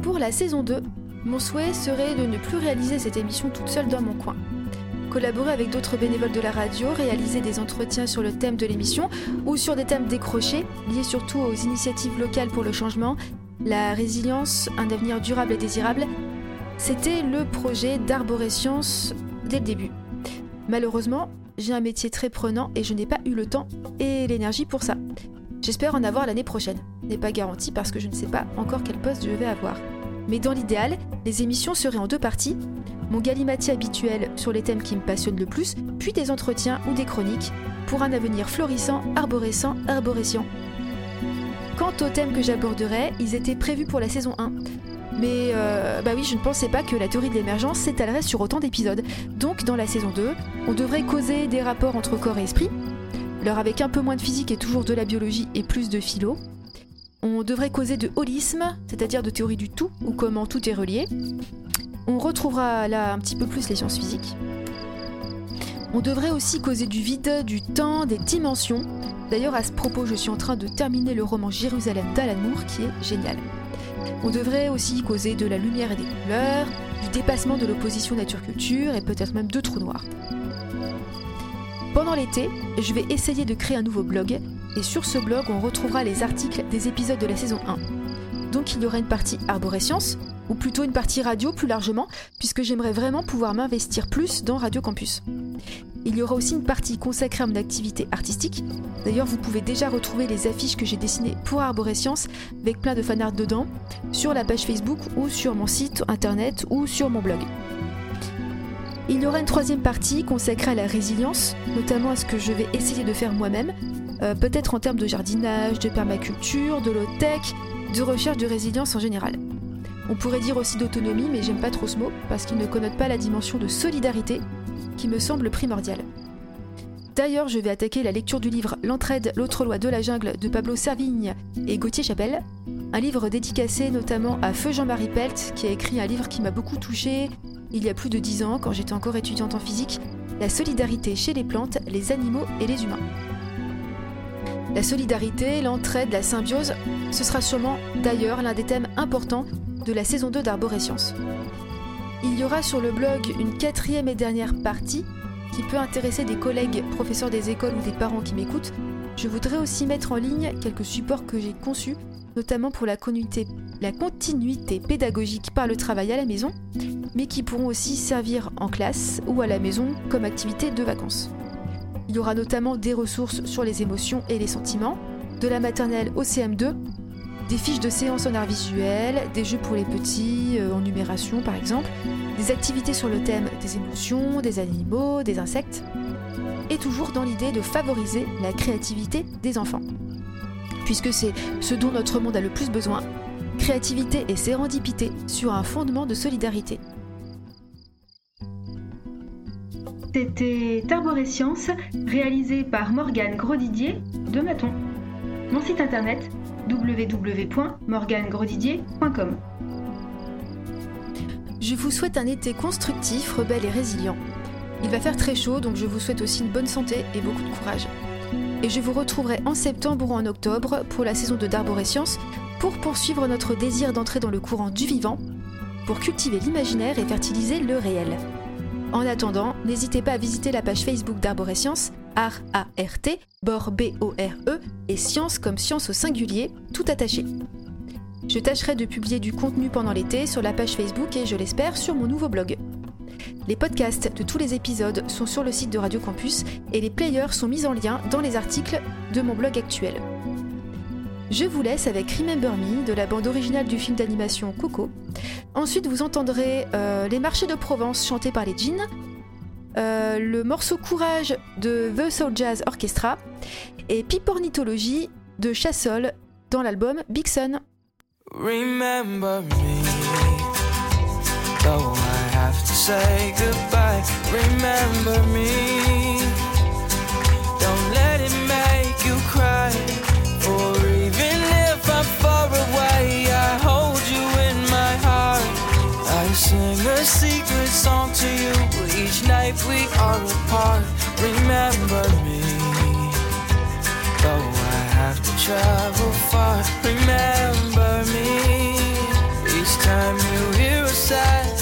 Pour 0.00 0.18
la 0.18 0.32
saison 0.32 0.62
2, 0.62 0.80
mon 1.26 1.38
souhait 1.38 1.74
serait 1.74 2.14
de 2.14 2.24
ne 2.24 2.38
plus 2.38 2.56
réaliser 2.56 2.98
cette 2.98 3.18
émission 3.18 3.50
toute 3.50 3.68
seule 3.68 3.88
dans 3.88 4.00
mon 4.00 4.14
coin. 4.14 4.36
Collaborer 5.10 5.52
avec 5.52 5.68
d'autres 5.68 5.98
bénévoles 5.98 6.32
de 6.32 6.40
la 6.40 6.50
radio, 6.50 6.88
réaliser 6.96 7.42
des 7.42 7.58
entretiens 7.58 8.06
sur 8.06 8.22
le 8.22 8.32
thème 8.32 8.56
de 8.56 8.64
l'émission 8.64 9.10
ou 9.44 9.58
sur 9.58 9.76
des 9.76 9.84
thèmes 9.84 10.06
décrochés, 10.06 10.64
liés 10.90 11.04
surtout 11.04 11.40
aux 11.40 11.52
initiatives 11.52 12.18
locales 12.18 12.48
pour 12.48 12.62
le 12.62 12.72
changement, 12.72 13.18
la 13.66 13.92
résilience, 13.92 14.70
un 14.78 14.88
avenir 14.88 15.20
durable 15.20 15.52
et 15.52 15.58
désirable, 15.58 16.06
c'était 16.78 17.20
le 17.20 17.44
projet 17.44 17.98
d'arborescience 17.98 19.14
dès 19.50 19.58
le 19.58 19.64
début. 19.64 19.90
Malheureusement, 20.68 21.28
j'ai 21.58 21.74
un 21.74 21.80
métier 21.80 22.08
très 22.08 22.30
prenant 22.30 22.70
et 22.74 22.84
je 22.84 22.94
n'ai 22.94 23.04
pas 23.04 23.18
eu 23.26 23.34
le 23.34 23.46
temps 23.46 23.68
et 23.98 24.26
l'énergie 24.26 24.64
pour 24.64 24.82
ça. 24.82 24.94
J'espère 25.60 25.94
en 25.94 26.04
avoir 26.04 26.26
l'année 26.26 26.44
prochaine. 26.44 26.78
N'est 27.02 27.18
pas 27.18 27.32
garanti 27.32 27.72
parce 27.72 27.90
que 27.90 28.00
je 28.00 28.08
ne 28.08 28.14
sais 28.14 28.28
pas 28.28 28.46
encore 28.56 28.82
quel 28.82 28.96
poste 28.96 29.24
je 29.24 29.30
vais 29.30 29.44
avoir. 29.44 29.76
Mais 30.28 30.38
dans 30.38 30.52
l'idéal, 30.52 30.96
les 31.26 31.42
émissions 31.42 31.74
seraient 31.74 31.98
en 31.98 32.06
deux 32.06 32.18
parties. 32.18 32.56
Mon 33.10 33.20
galimatier 33.20 33.72
habituel 33.72 34.30
sur 34.36 34.52
les 34.52 34.62
thèmes 34.62 34.82
qui 34.82 34.94
me 34.94 35.00
passionnent 35.00 35.38
le 35.38 35.46
plus, 35.46 35.74
puis 35.98 36.12
des 36.12 36.30
entretiens 36.30 36.80
ou 36.88 36.94
des 36.94 37.04
chroniques 37.04 37.52
pour 37.88 38.02
un 38.02 38.12
avenir 38.12 38.48
florissant, 38.48 39.02
arborescent, 39.16 39.74
arborescent. 39.88 40.46
Quant 41.76 41.92
aux 42.00 42.10
thèmes 42.10 42.32
que 42.32 42.42
j'aborderai, 42.42 43.12
ils 43.18 43.34
étaient 43.34 43.56
prévus 43.56 43.86
pour 43.86 43.98
la 43.98 44.08
saison 44.08 44.34
1. 44.38 44.52
Mais 45.18 45.50
euh, 45.54 46.02
bah 46.02 46.12
oui, 46.14 46.24
je 46.24 46.36
ne 46.36 46.40
pensais 46.40 46.68
pas 46.68 46.82
que 46.82 46.96
la 46.96 47.08
théorie 47.08 47.30
de 47.30 47.34
l'émergence 47.34 47.78
s'étalerait 47.78 48.22
sur 48.22 48.40
autant 48.40 48.60
d'épisodes. 48.60 49.02
Donc 49.38 49.64
dans 49.64 49.76
la 49.76 49.86
saison 49.86 50.10
2, 50.14 50.30
on 50.68 50.72
devrait 50.72 51.02
causer 51.02 51.46
des 51.46 51.62
rapports 51.62 51.96
entre 51.96 52.16
corps 52.16 52.38
et 52.38 52.44
esprit, 52.44 52.70
alors 53.42 53.58
avec 53.58 53.80
un 53.80 53.88
peu 53.88 54.00
moins 54.00 54.16
de 54.16 54.20
physique 54.20 54.50
et 54.50 54.56
toujours 54.56 54.84
de 54.84 54.94
la 54.94 55.04
biologie 55.04 55.48
et 55.54 55.62
plus 55.62 55.88
de 55.88 56.00
philo. 56.00 56.36
On 57.22 57.42
devrait 57.42 57.70
causer 57.70 57.96
de 57.96 58.10
holisme, 58.16 58.76
c'est-à-dire 58.86 59.22
de 59.22 59.30
théorie 59.30 59.56
du 59.56 59.68
tout, 59.68 59.90
ou 60.02 60.12
comment 60.12 60.46
tout 60.46 60.68
est 60.68 60.74
relié. 60.74 61.06
On 62.06 62.18
retrouvera 62.18 62.88
là 62.88 63.12
un 63.12 63.18
petit 63.18 63.36
peu 63.36 63.46
plus 63.46 63.68
les 63.68 63.76
sciences 63.76 63.98
physiques. 63.98 64.36
On 65.92 66.00
devrait 66.00 66.30
aussi 66.30 66.60
causer 66.60 66.86
du 66.86 67.00
vide, 67.00 67.44
du 67.44 67.60
temps, 67.60 68.06
des 68.06 68.16
dimensions. 68.16 68.82
D'ailleurs, 69.30 69.54
à 69.54 69.62
ce 69.62 69.72
propos, 69.72 70.06
je 70.06 70.14
suis 70.14 70.30
en 70.30 70.36
train 70.36 70.56
de 70.56 70.68
terminer 70.68 71.14
le 71.14 71.24
roman 71.24 71.50
Jérusalem 71.50 72.06
d'Alan 72.14 72.36
Moore, 72.36 72.64
qui 72.66 72.82
est 72.82 73.02
génial. 73.02 73.36
On 74.22 74.30
devrait 74.30 74.68
aussi 74.68 75.02
causer 75.02 75.34
de 75.34 75.46
la 75.46 75.58
lumière 75.58 75.92
et 75.92 75.96
des 75.96 76.04
couleurs, 76.04 76.66
du 77.02 77.08
dépassement 77.10 77.56
de 77.56 77.66
l'opposition 77.66 78.16
nature-culture 78.16 78.94
et 78.94 79.00
peut-être 79.00 79.34
même 79.34 79.50
de 79.50 79.60
trous 79.60 79.80
noirs. 79.80 80.04
Pendant 81.94 82.14
l'été, 82.14 82.48
je 82.78 82.94
vais 82.94 83.04
essayer 83.10 83.44
de 83.44 83.54
créer 83.54 83.76
un 83.76 83.82
nouveau 83.82 84.02
blog, 84.02 84.38
et 84.76 84.82
sur 84.82 85.04
ce 85.04 85.18
blog, 85.18 85.46
on 85.48 85.60
retrouvera 85.60 86.04
les 86.04 86.22
articles 86.22 86.64
des 86.70 86.86
épisodes 86.86 87.18
de 87.18 87.26
la 87.26 87.36
saison 87.36 87.58
1. 87.66 88.50
Donc 88.52 88.74
il 88.74 88.82
y 88.82 88.86
aura 88.86 88.98
une 88.98 89.06
partie 89.06 89.38
arborescience, 89.48 90.16
ou 90.48 90.54
plutôt 90.54 90.84
une 90.84 90.92
partie 90.92 91.22
radio 91.22 91.52
plus 91.52 91.66
largement, 91.66 92.08
puisque 92.38 92.62
j'aimerais 92.62 92.92
vraiment 92.92 93.22
pouvoir 93.22 93.54
m'investir 93.54 94.08
plus 94.08 94.44
dans 94.44 94.56
Radio 94.56 94.80
Campus. 94.80 95.22
Il 96.06 96.16
y 96.16 96.22
aura 96.22 96.34
aussi 96.34 96.54
une 96.54 96.62
partie 96.62 96.96
consacrée 96.96 97.44
à 97.44 97.46
mon 97.46 97.56
activité 97.56 98.08
artistique. 98.10 98.64
D'ailleurs, 99.04 99.26
vous 99.26 99.36
pouvez 99.36 99.60
déjà 99.60 99.88
retrouver 99.88 100.26
les 100.26 100.46
affiches 100.46 100.76
que 100.76 100.86
j'ai 100.86 100.96
dessinées 100.96 101.36
pour 101.44 101.60
Arborescience 101.60 102.26
avec 102.62 102.80
plein 102.80 102.94
de 102.94 103.02
fanarts 103.02 103.32
dedans 103.32 103.66
sur 104.12 104.32
la 104.32 104.44
page 104.44 104.62
Facebook 104.62 104.98
ou 105.16 105.28
sur 105.28 105.54
mon 105.54 105.66
site 105.66 106.02
internet 106.08 106.64
ou 106.70 106.86
sur 106.86 107.10
mon 107.10 107.20
blog. 107.20 107.40
Il 109.10 109.20
y 109.20 109.26
aura 109.26 109.40
une 109.40 109.46
troisième 109.46 109.80
partie 109.80 110.24
consacrée 110.24 110.70
à 110.70 110.74
la 110.74 110.86
résilience, 110.86 111.54
notamment 111.74 112.10
à 112.10 112.16
ce 112.16 112.24
que 112.24 112.38
je 112.38 112.52
vais 112.52 112.66
essayer 112.72 113.04
de 113.04 113.12
faire 113.12 113.32
moi-même, 113.32 113.74
euh, 114.22 114.34
peut-être 114.34 114.74
en 114.74 114.80
termes 114.80 114.98
de 114.98 115.06
jardinage, 115.06 115.80
de 115.80 115.88
permaculture, 115.88 116.80
de 116.80 116.92
low-tech, 116.92 117.54
de 117.94 118.02
recherche 118.02 118.36
de 118.36 118.46
résilience 118.46 118.94
en 118.94 119.00
général. 119.00 119.34
On 120.08 120.14
pourrait 120.14 120.40
dire 120.40 120.56
aussi 120.56 120.78
d'autonomie, 120.78 121.28
mais 121.30 121.42
j'aime 121.42 121.60
pas 121.60 121.70
trop 121.70 121.86
ce 121.86 121.96
mot 121.96 122.10
parce 122.28 122.46
qu'il 122.46 122.56
ne 122.56 122.66
connote 122.66 122.96
pas 122.96 123.08
la 123.08 123.18
dimension 123.18 123.58
de 123.58 123.68
solidarité 123.68 124.40
me 125.08 125.18
semble 125.18 125.50
primordiale. 125.50 126.00
D'ailleurs, 127.16 127.48
je 127.48 127.58
vais 127.58 127.70
attaquer 127.70 128.02
la 128.02 128.12
lecture 128.12 128.40
du 128.40 128.50
livre 128.50 128.76
L'entraide, 128.82 129.32
l'autre 129.36 129.64
loi 129.64 129.78
de 129.78 129.88
la 129.88 130.00
jungle 130.00 130.34
de 130.40 130.48
Pablo 130.48 130.76
Servigne 130.76 131.34
et 131.66 131.76
Gauthier 131.76 132.02
Chapelle, 132.02 132.42
un 132.92 133.00
livre 133.00 133.28
dédicacé 133.28 133.90
notamment 133.90 134.38
à 134.42 134.52
Feu 134.52 134.72
Jean-Marie 134.72 135.08
Pelt, 135.08 135.52
qui 135.54 135.66
a 135.66 135.70
écrit 135.70 136.00
un 136.00 136.06
livre 136.06 136.28
qui 136.28 136.40
m'a 136.40 136.50
beaucoup 136.50 136.76
touché 136.76 137.28
il 137.72 137.84
y 137.84 137.88
a 137.88 137.94
plus 137.94 138.10
de 138.10 138.18
dix 138.18 138.42
ans 138.42 138.58
quand 138.58 138.72
j'étais 138.72 138.92
encore 138.92 139.16
étudiante 139.16 139.54
en 139.54 139.60
physique, 139.60 140.00
La 140.40 140.48
solidarité 140.48 141.14
chez 141.16 141.34
les 141.34 141.44
plantes, 141.44 141.78
les 141.86 142.12
animaux 142.12 142.46
et 142.60 142.66
les 142.66 142.82
humains. 142.84 142.98
La 144.74 144.82
solidarité, 144.82 145.60
l'entraide, 145.60 146.10
la 146.12 146.22
symbiose, 146.22 146.72
ce 147.10 147.24
sera 147.24 147.40
sûrement 147.40 147.76
d'ailleurs 148.02 148.40
l'un 148.40 148.54
des 148.54 148.64
thèmes 148.64 148.88
importants 148.96 149.44
de 149.84 149.92
la 149.92 150.04
saison 150.04 150.30
2 150.30 150.42
d'Arborescience. 150.42 151.14
Il 152.22 152.38
y 152.38 152.44
aura 152.44 152.62
sur 152.62 152.82
le 152.82 152.92
blog 152.92 153.34
une 153.38 153.56
quatrième 153.56 154.06
et 154.06 154.14
dernière 154.14 154.54
partie 154.54 155.06
qui 155.54 155.62
peut 155.62 155.78
intéresser 155.78 156.24
des 156.24 156.36
collègues 156.36 156.84
professeurs 156.90 157.30
des 157.30 157.48
écoles 157.48 157.74
ou 157.78 157.82
des 157.82 157.96
parents 157.96 158.20
qui 158.20 158.34
m'écoutent. 158.34 158.72
Je 159.16 159.26
voudrais 159.26 159.56
aussi 159.56 159.86
mettre 159.86 160.12
en 160.12 160.16
ligne 160.16 160.52
quelques 160.60 160.84
supports 160.84 161.24
que 161.24 161.40
j'ai 161.40 161.54
conçus, 161.54 161.96
notamment 162.36 162.70
pour 162.70 162.86
la 162.86 162.98
continuité, 162.98 163.46
pédagogique 164.86 165.50
par 165.52 165.66
le 165.66 165.76
travail 165.76 166.12
à 166.12 166.16
la 166.16 166.26
maison, 166.26 166.52
mais 167.14 167.26
qui 167.26 167.42
pourront 167.42 167.66
aussi 167.66 167.96
servir 167.96 168.50
en 168.58 168.68
classe 168.68 169.22
ou 169.26 169.40
à 169.40 169.46
la 169.46 169.58
maison 169.58 169.88
comme 170.10 170.24
activité 170.24 170.70
de 170.70 170.82
vacances. 170.82 171.30
Il 172.08 172.16
y 172.16 172.18
aura 172.18 172.34
notamment 172.34 172.76
des 172.76 172.92
ressources 172.92 173.44
sur 173.44 173.64
les 173.64 173.80
émotions 173.82 174.22
et 174.28 174.38
les 174.38 174.46
sentiments, 174.46 174.98
de 175.40 175.48
la 175.48 175.58
maternelle 175.58 176.12
au 176.16 176.22
CM2, 176.22 176.74
des 177.50 177.58
fiches 177.58 177.80
de 177.80 177.90
séances 177.90 178.26
en 178.26 178.34
art 178.34 178.46
visuel, 178.46 179.28
des 179.34 179.44
jeux 179.44 179.58
pour 179.58 179.74
les 179.74 179.84
petits, 179.84 180.56
euh, 180.60 180.72
en 180.72 180.80
numération 180.80 181.42
par 181.42 181.56
exemple, 181.56 181.88
des 182.38 182.52
activités 182.52 182.94
sur 182.94 183.08
le 183.08 183.24
thème 183.24 183.48
des 183.60 183.76
émotions, 183.76 184.40
des 184.40 184.60
animaux, 184.60 185.24
des 185.24 185.40
insectes, 185.40 185.82
et 186.70 186.78
toujours 186.78 187.10
dans 187.10 187.24
l'idée 187.24 187.50
de 187.50 187.60
favoriser 187.60 188.24
la 188.40 188.52
créativité 188.52 189.26
des 189.42 189.58
enfants. 189.58 189.80
Puisque 190.84 191.12
c'est 191.12 191.32
ce 191.60 191.74
dont 191.74 191.90
notre 191.90 192.20
monde 192.20 192.36
a 192.36 192.40
le 192.40 192.50
plus 192.50 192.70
besoin, 192.70 193.02
créativité 193.58 194.24
et 194.28 194.36
sérendipité 194.36 195.10
sur 195.26 195.52
un 195.52 195.64
fondement 195.64 196.06
de 196.06 196.14
solidarité. 196.14 196.78
C'était 200.14 200.84
Arborescience, 200.88 201.68
réalisé 202.06 202.62
par 202.62 202.92
Morgane 202.92 203.34
Grodidier 203.34 204.00
de 204.30 204.40
Maton. 204.40 204.72
Mon 205.50 205.60
site 205.60 205.80
internet 205.80 206.30
Je 211.60 211.74
vous 211.74 211.90
souhaite 211.90 212.16
un 212.16 212.26
été 212.26 212.52
constructif, 212.54 213.32
rebelle 213.36 213.64
et 213.64 213.70
résilient. 213.70 214.16
Il 214.82 214.90
va 214.90 215.00
faire 215.00 215.16
très 215.16 215.34
chaud, 215.34 215.60
donc 215.60 215.76
je 215.76 215.86
vous 215.86 216.00
souhaite 216.00 216.22
aussi 216.22 216.42
une 216.42 216.50
bonne 216.50 216.66
santé 216.66 217.04
et 217.14 217.20
beaucoup 217.20 217.42
de 217.42 217.58
courage. 217.58 217.86
Et 218.62 218.70
je 218.70 218.80
vous 218.80 218.92
retrouverai 218.92 219.40
en 219.44 219.54
septembre 219.54 220.10
ou 220.10 220.14
en 220.14 220.26
octobre 220.26 220.84
pour 220.88 221.04
la 221.04 221.14
saison 221.14 221.36
de 221.36 221.46
d'Arborescience 221.46 222.18
pour 222.60 222.78
poursuivre 222.78 223.26
notre 223.26 223.54
désir 223.54 223.92
d'entrer 223.92 224.20
dans 224.20 224.30
le 224.30 224.40
courant 224.40 224.70
du 224.70 224.86
vivant, 224.86 225.18
pour 225.86 225.98
cultiver 225.98 226.38
l'imaginaire 226.38 226.98
et 226.98 227.04
fertiliser 227.04 227.60
le 227.60 227.78
réel. 227.78 228.16
En 228.92 229.06
attendant, 229.06 229.54
n'hésitez 229.64 230.02
pas 230.02 230.12
à 230.12 230.18
visiter 230.18 230.50
la 230.50 230.62
page 230.62 230.84
Facebook 230.84 231.20
d'Arborescience, 231.20 231.92
Art 232.16 232.40
A-R-T, 232.52 233.20
Bor 233.42 233.70
B-O-R-E, 233.70 234.60
et 234.88 234.96
Science 234.96 235.38
comme 235.38 235.58
science 235.58 235.90
au 235.90 235.92
singulier, 235.92 236.50
tout 236.74 236.84
attaché. 236.88 237.24
Je 238.28 238.38
tâcherai 238.40 238.74
de 238.74 238.84
publier 238.84 239.20
du 239.20 239.32
contenu 239.32 239.70
pendant 239.70 239.92
l'été 239.92 240.26
sur 240.26 240.42
la 240.42 240.52
page 240.52 240.72
Facebook 240.72 241.16
et, 241.16 241.24
je 241.24 241.36
l'espère, 241.36 241.76
sur 241.76 241.94
mon 241.94 242.08
nouveau 242.08 242.28
blog. 242.28 242.56
Les 243.46 243.56
podcasts 243.56 244.12
de 244.12 244.22
tous 244.24 244.38
les 244.38 244.54
épisodes 244.54 245.08
sont 245.08 245.26
sur 245.26 245.44
le 245.44 245.52
site 245.52 245.70
de 245.70 245.78
Radio 245.78 246.00
Campus 246.00 246.44
et 246.72 246.80
les 246.80 246.90
players 246.90 247.32
sont 247.32 247.48
mis 247.48 247.66
en 247.66 247.72
lien 247.72 248.00
dans 248.10 248.20
les 248.20 248.34
articles 248.34 248.80
de 249.14 249.22
mon 249.22 249.34
blog 249.34 249.56
actuel. 249.56 249.94
Je 251.30 251.44
vous 251.44 251.62
laisse 251.62 251.86
avec 251.86 252.10
Remember 252.10 252.56
Me 252.56 252.84
de 252.84 252.92
la 252.92 253.06
bande 253.06 253.28
originale 253.28 253.66
du 253.66 253.78
film 253.78 253.96
d'animation 253.96 254.52
Coco. 254.52 254.90
Ensuite, 255.54 255.86
vous 255.86 256.02
entendrez 256.02 256.66
euh, 256.74 257.06
Les 257.06 257.20
marchés 257.20 257.46
de 257.46 257.54
Provence 257.54 258.04
chantés 258.04 258.32
par 258.32 258.44
les 258.44 258.58
jeans, 258.58 258.80
euh, 259.78 260.18
le 260.18 260.42
morceau 260.42 260.76
Courage 260.76 261.36
de 261.58 261.92
The 261.96 262.10
Soul 262.10 262.32
Jazz 262.34 262.64
Orchestra 262.66 263.16
et 263.88 264.02
Pipornithologie 264.02 265.08
de 265.38 265.52
Chassol 265.52 266.12
dans 266.50 266.62
l'album 266.62 267.00
Big 267.08 267.28
Sun. 267.28 267.60
Remember 268.32 269.42
me, 269.42 269.82
though 271.62 271.94
I 271.94 272.36
have 272.36 272.60
to 272.60 272.72
say 272.72 273.34
goodbye. 273.38 274.02
Remember 274.32 275.22
me, 275.32 276.18
don't 277.60 277.94
let 277.94 278.20
it 278.20 278.34
make 278.48 279.06
you 279.06 279.14
cry. 279.28 279.70
Sing 286.50 286.86
a 286.86 287.04
secret 287.04 287.68
song 287.68 288.12
to 288.12 288.26
you 288.26 288.54
each 289.02 289.22
night 289.28 289.54
we 289.68 289.86
are 290.06 290.20
apart. 290.36 290.84
Remember 291.22 292.04
me, 292.26 292.40
though 294.22 294.48
I 294.74 294.80
have 294.98 295.18
to 295.26 295.32
travel 295.44 296.10
far. 296.30 296.58
Remember 296.82 297.92
me 298.14 298.28
each 299.56 299.74
time 299.90 300.16
you 300.32 300.42
hear 300.58 300.82
a 300.82 300.96
sad 301.08 301.59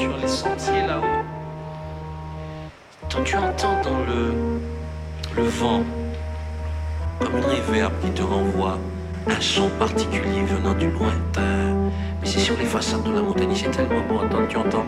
sur 0.00 0.16
les 0.16 0.28
sentiers 0.28 0.86
là-haut. 0.86 1.24
Quand 3.12 3.22
tu 3.22 3.36
entends 3.36 3.82
dans 3.82 3.98
le, 3.98 4.32
le 5.36 5.42
vent, 5.42 5.82
comme 7.18 7.36
une 7.36 7.44
réverbe 7.44 7.92
qui 8.02 8.10
te 8.12 8.22
renvoie, 8.22 8.78
un 9.26 9.40
son 9.40 9.68
particulier 9.78 10.42
venant 10.44 10.72
du 10.72 10.90
lointain. 10.90 11.74
Mais 12.18 12.26
c'est 12.26 12.38
sur 12.38 12.56
les 12.56 12.64
façades 12.64 13.02
de 13.02 13.12
la 13.12 13.20
montagne, 13.20 13.54
c'est 13.54 13.70
tellement 13.70 14.00
bon 14.08 14.20
tu 14.48 14.56
entends? 14.56 14.86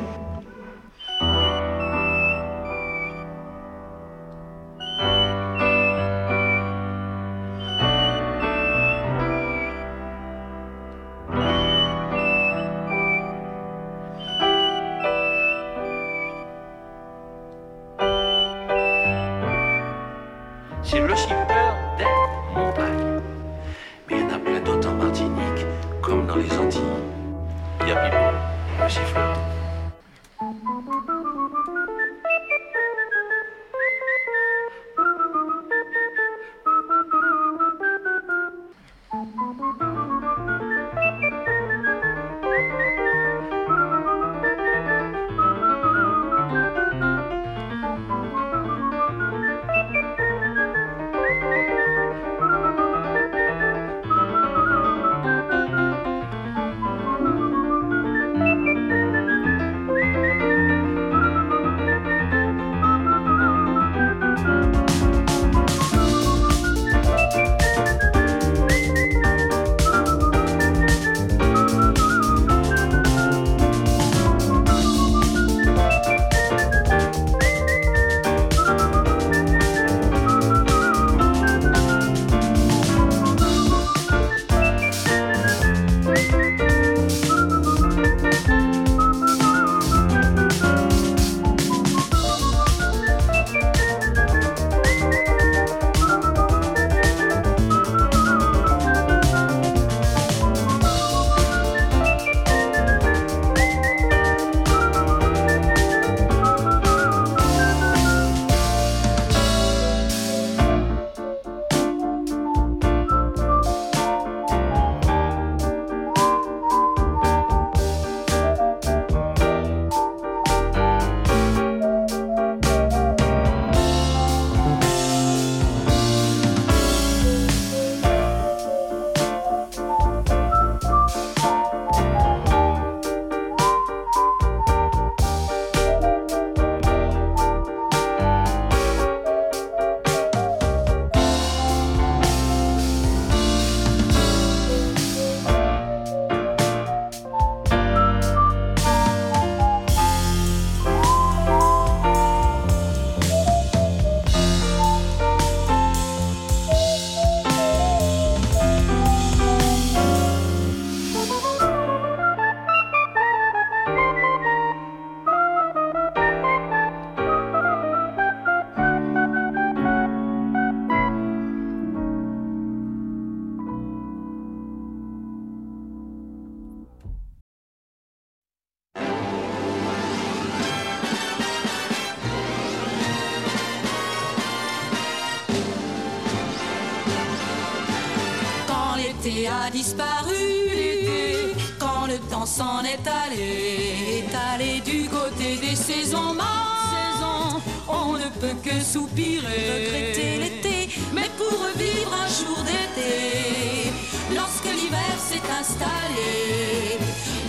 Disparu, 189.82 190.44
l'été, 190.76 191.54
quand 191.80 192.06
le 192.06 192.18
temps 192.30 192.46
s'en 192.46 192.82
est 192.84 193.04
allé, 193.24 194.18
est 194.18 194.34
allé 194.52 194.80
du 194.80 195.08
côté 195.08 195.56
des 195.56 195.74
saisons 195.74 196.34
mortes. 196.34 197.62
On 197.88 198.12
ne 198.12 198.28
peut 198.40 198.56
que 198.62 198.76
soupirer, 198.80 199.62
regretter 199.74 200.32
l'été, 200.42 200.76
mais 201.12 201.28
pour 201.36 201.54
revivre 201.66 202.12
un 202.24 202.30
jour 202.38 202.58
d'été, 202.68 203.90
lorsque 204.38 204.70
l'hiver 204.78 205.14
s'est 205.28 205.48
installé 205.60 206.32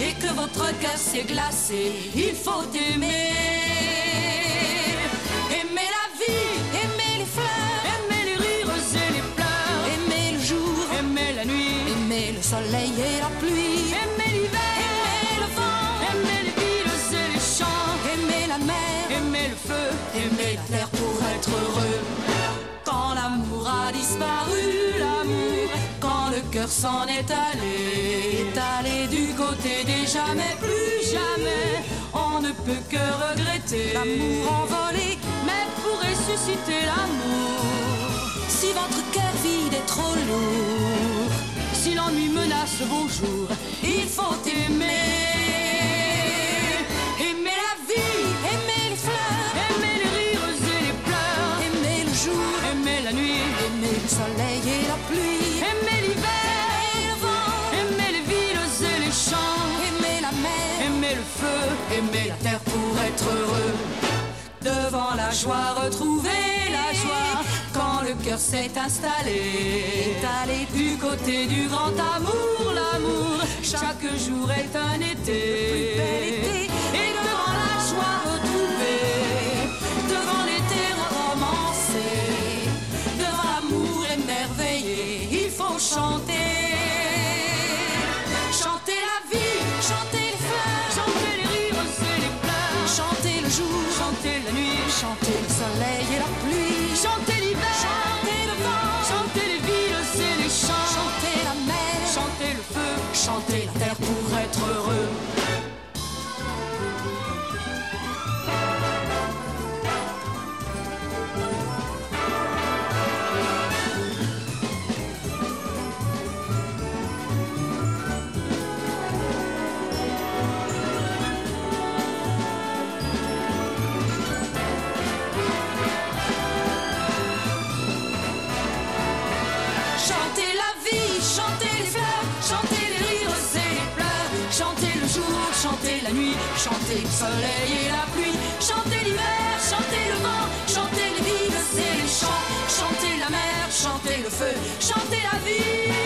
et 0.02 0.14
que 0.22 0.34
votre 0.34 0.68
cœur 0.80 0.98
s'est 0.98 1.28
glacé, 1.34 1.82
il 2.16 2.34
faut 2.34 2.66
aimer. 2.74 3.63
S'en 26.74 27.06
est 27.06 27.30
allé, 27.30 28.48
est 28.48 28.58
allé 28.58 29.08
du 29.08 29.34
côté 29.36 29.84
des 29.86 30.08
jamais, 30.08 30.56
plus 30.60 30.96
jamais, 31.16 31.70
on 32.14 32.42
ne 32.42 32.52
peut 32.52 32.84
que 32.90 33.04
regretter. 33.24 33.94
L'amour 33.94 34.52
envolé, 34.64 35.20
mais 35.46 35.66
pour 35.82 35.98
ressusciter 36.00 36.82
l'amour, 36.90 37.62
si 38.48 38.70
votre 38.74 39.02
cœur 39.12 39.34
vide 39.44 39.74
est 39.74 39.86
trop 39.86 40.16
lourd, 40.30 41.32
si 41.74 41.94
l'ennui 41.94 42.30
menace 42.30 42.82
vos 42.90 43.08
jours, 43.08 43.50
il 43.84 44.08
faut 44.08 44.36
aimer. 44.48 45.33
Aimer 62.04 62.30
la 62.30 62.36
terre 62.36 62.60
pour 62.60 63.00
être 63.00 63.26
heureux. 63.26 63.74
Devant 64.62 65.14
la 65.16 65.32
joie, 65.32 65.74
retrouver 65.84 66.30
la 66.72 66.94
joie. 66.94 67.44
Quand 67.74 68.02
le 68.08 68.14
cœur 68.24 68.40
s'est 68.40 68.72
installé, 68.78 69.42
est 70.12 70.26
allé 70.42 70.68
du 70.74 70.98
côté 70.98 71.46
du 71.48 71.68
grand 71.68 71.96
amour, 72.16 72.74
l'amour. 72.74 73.40
Chaque 73.62 74.06
jour 74.26 74.50
est 74.52 74.76
un 74.76 75.00
été. 75.02 75.63
Soleil 137.24 137.72
et 137.86 137.92
la 137.98 138.06
pluie, 138.14 138.38
chanter 138.60 139.02
l'hiver, 139.06 139.52
chanter 139.72 140.04
le 140.12 140.18
vent, 140.26 140.46
chanter 140.76 141.08
les 141.16 141.24
villes 141.30 141.60
et 141.88 141.96
les 142.02 142.12
champs, 142.20 142.46
chanter 142.80 143.14
la 143.24 143.30
mer, 143.30 143.64
chanter 143.84 144.18
le 144.24 144.30
feu, 144.30 144.54
chanter 144.80 145.22
la 145.32 145.38
vie, 145.46 146.03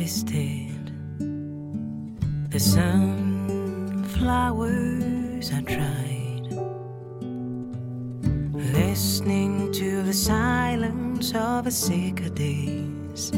harvested. 0.00 0.92
The 2.48 2.58
sunflowers 2.58 5.52
are 5.52 5.60
dried. 5.60 6.48
Listening 8.54 9.70
to 9.72 10.02
the 10.02 10.14
silence 10.14 11.34
of 11.34 11.64
the 11.64 11.70
cicadas. 11.70 13.30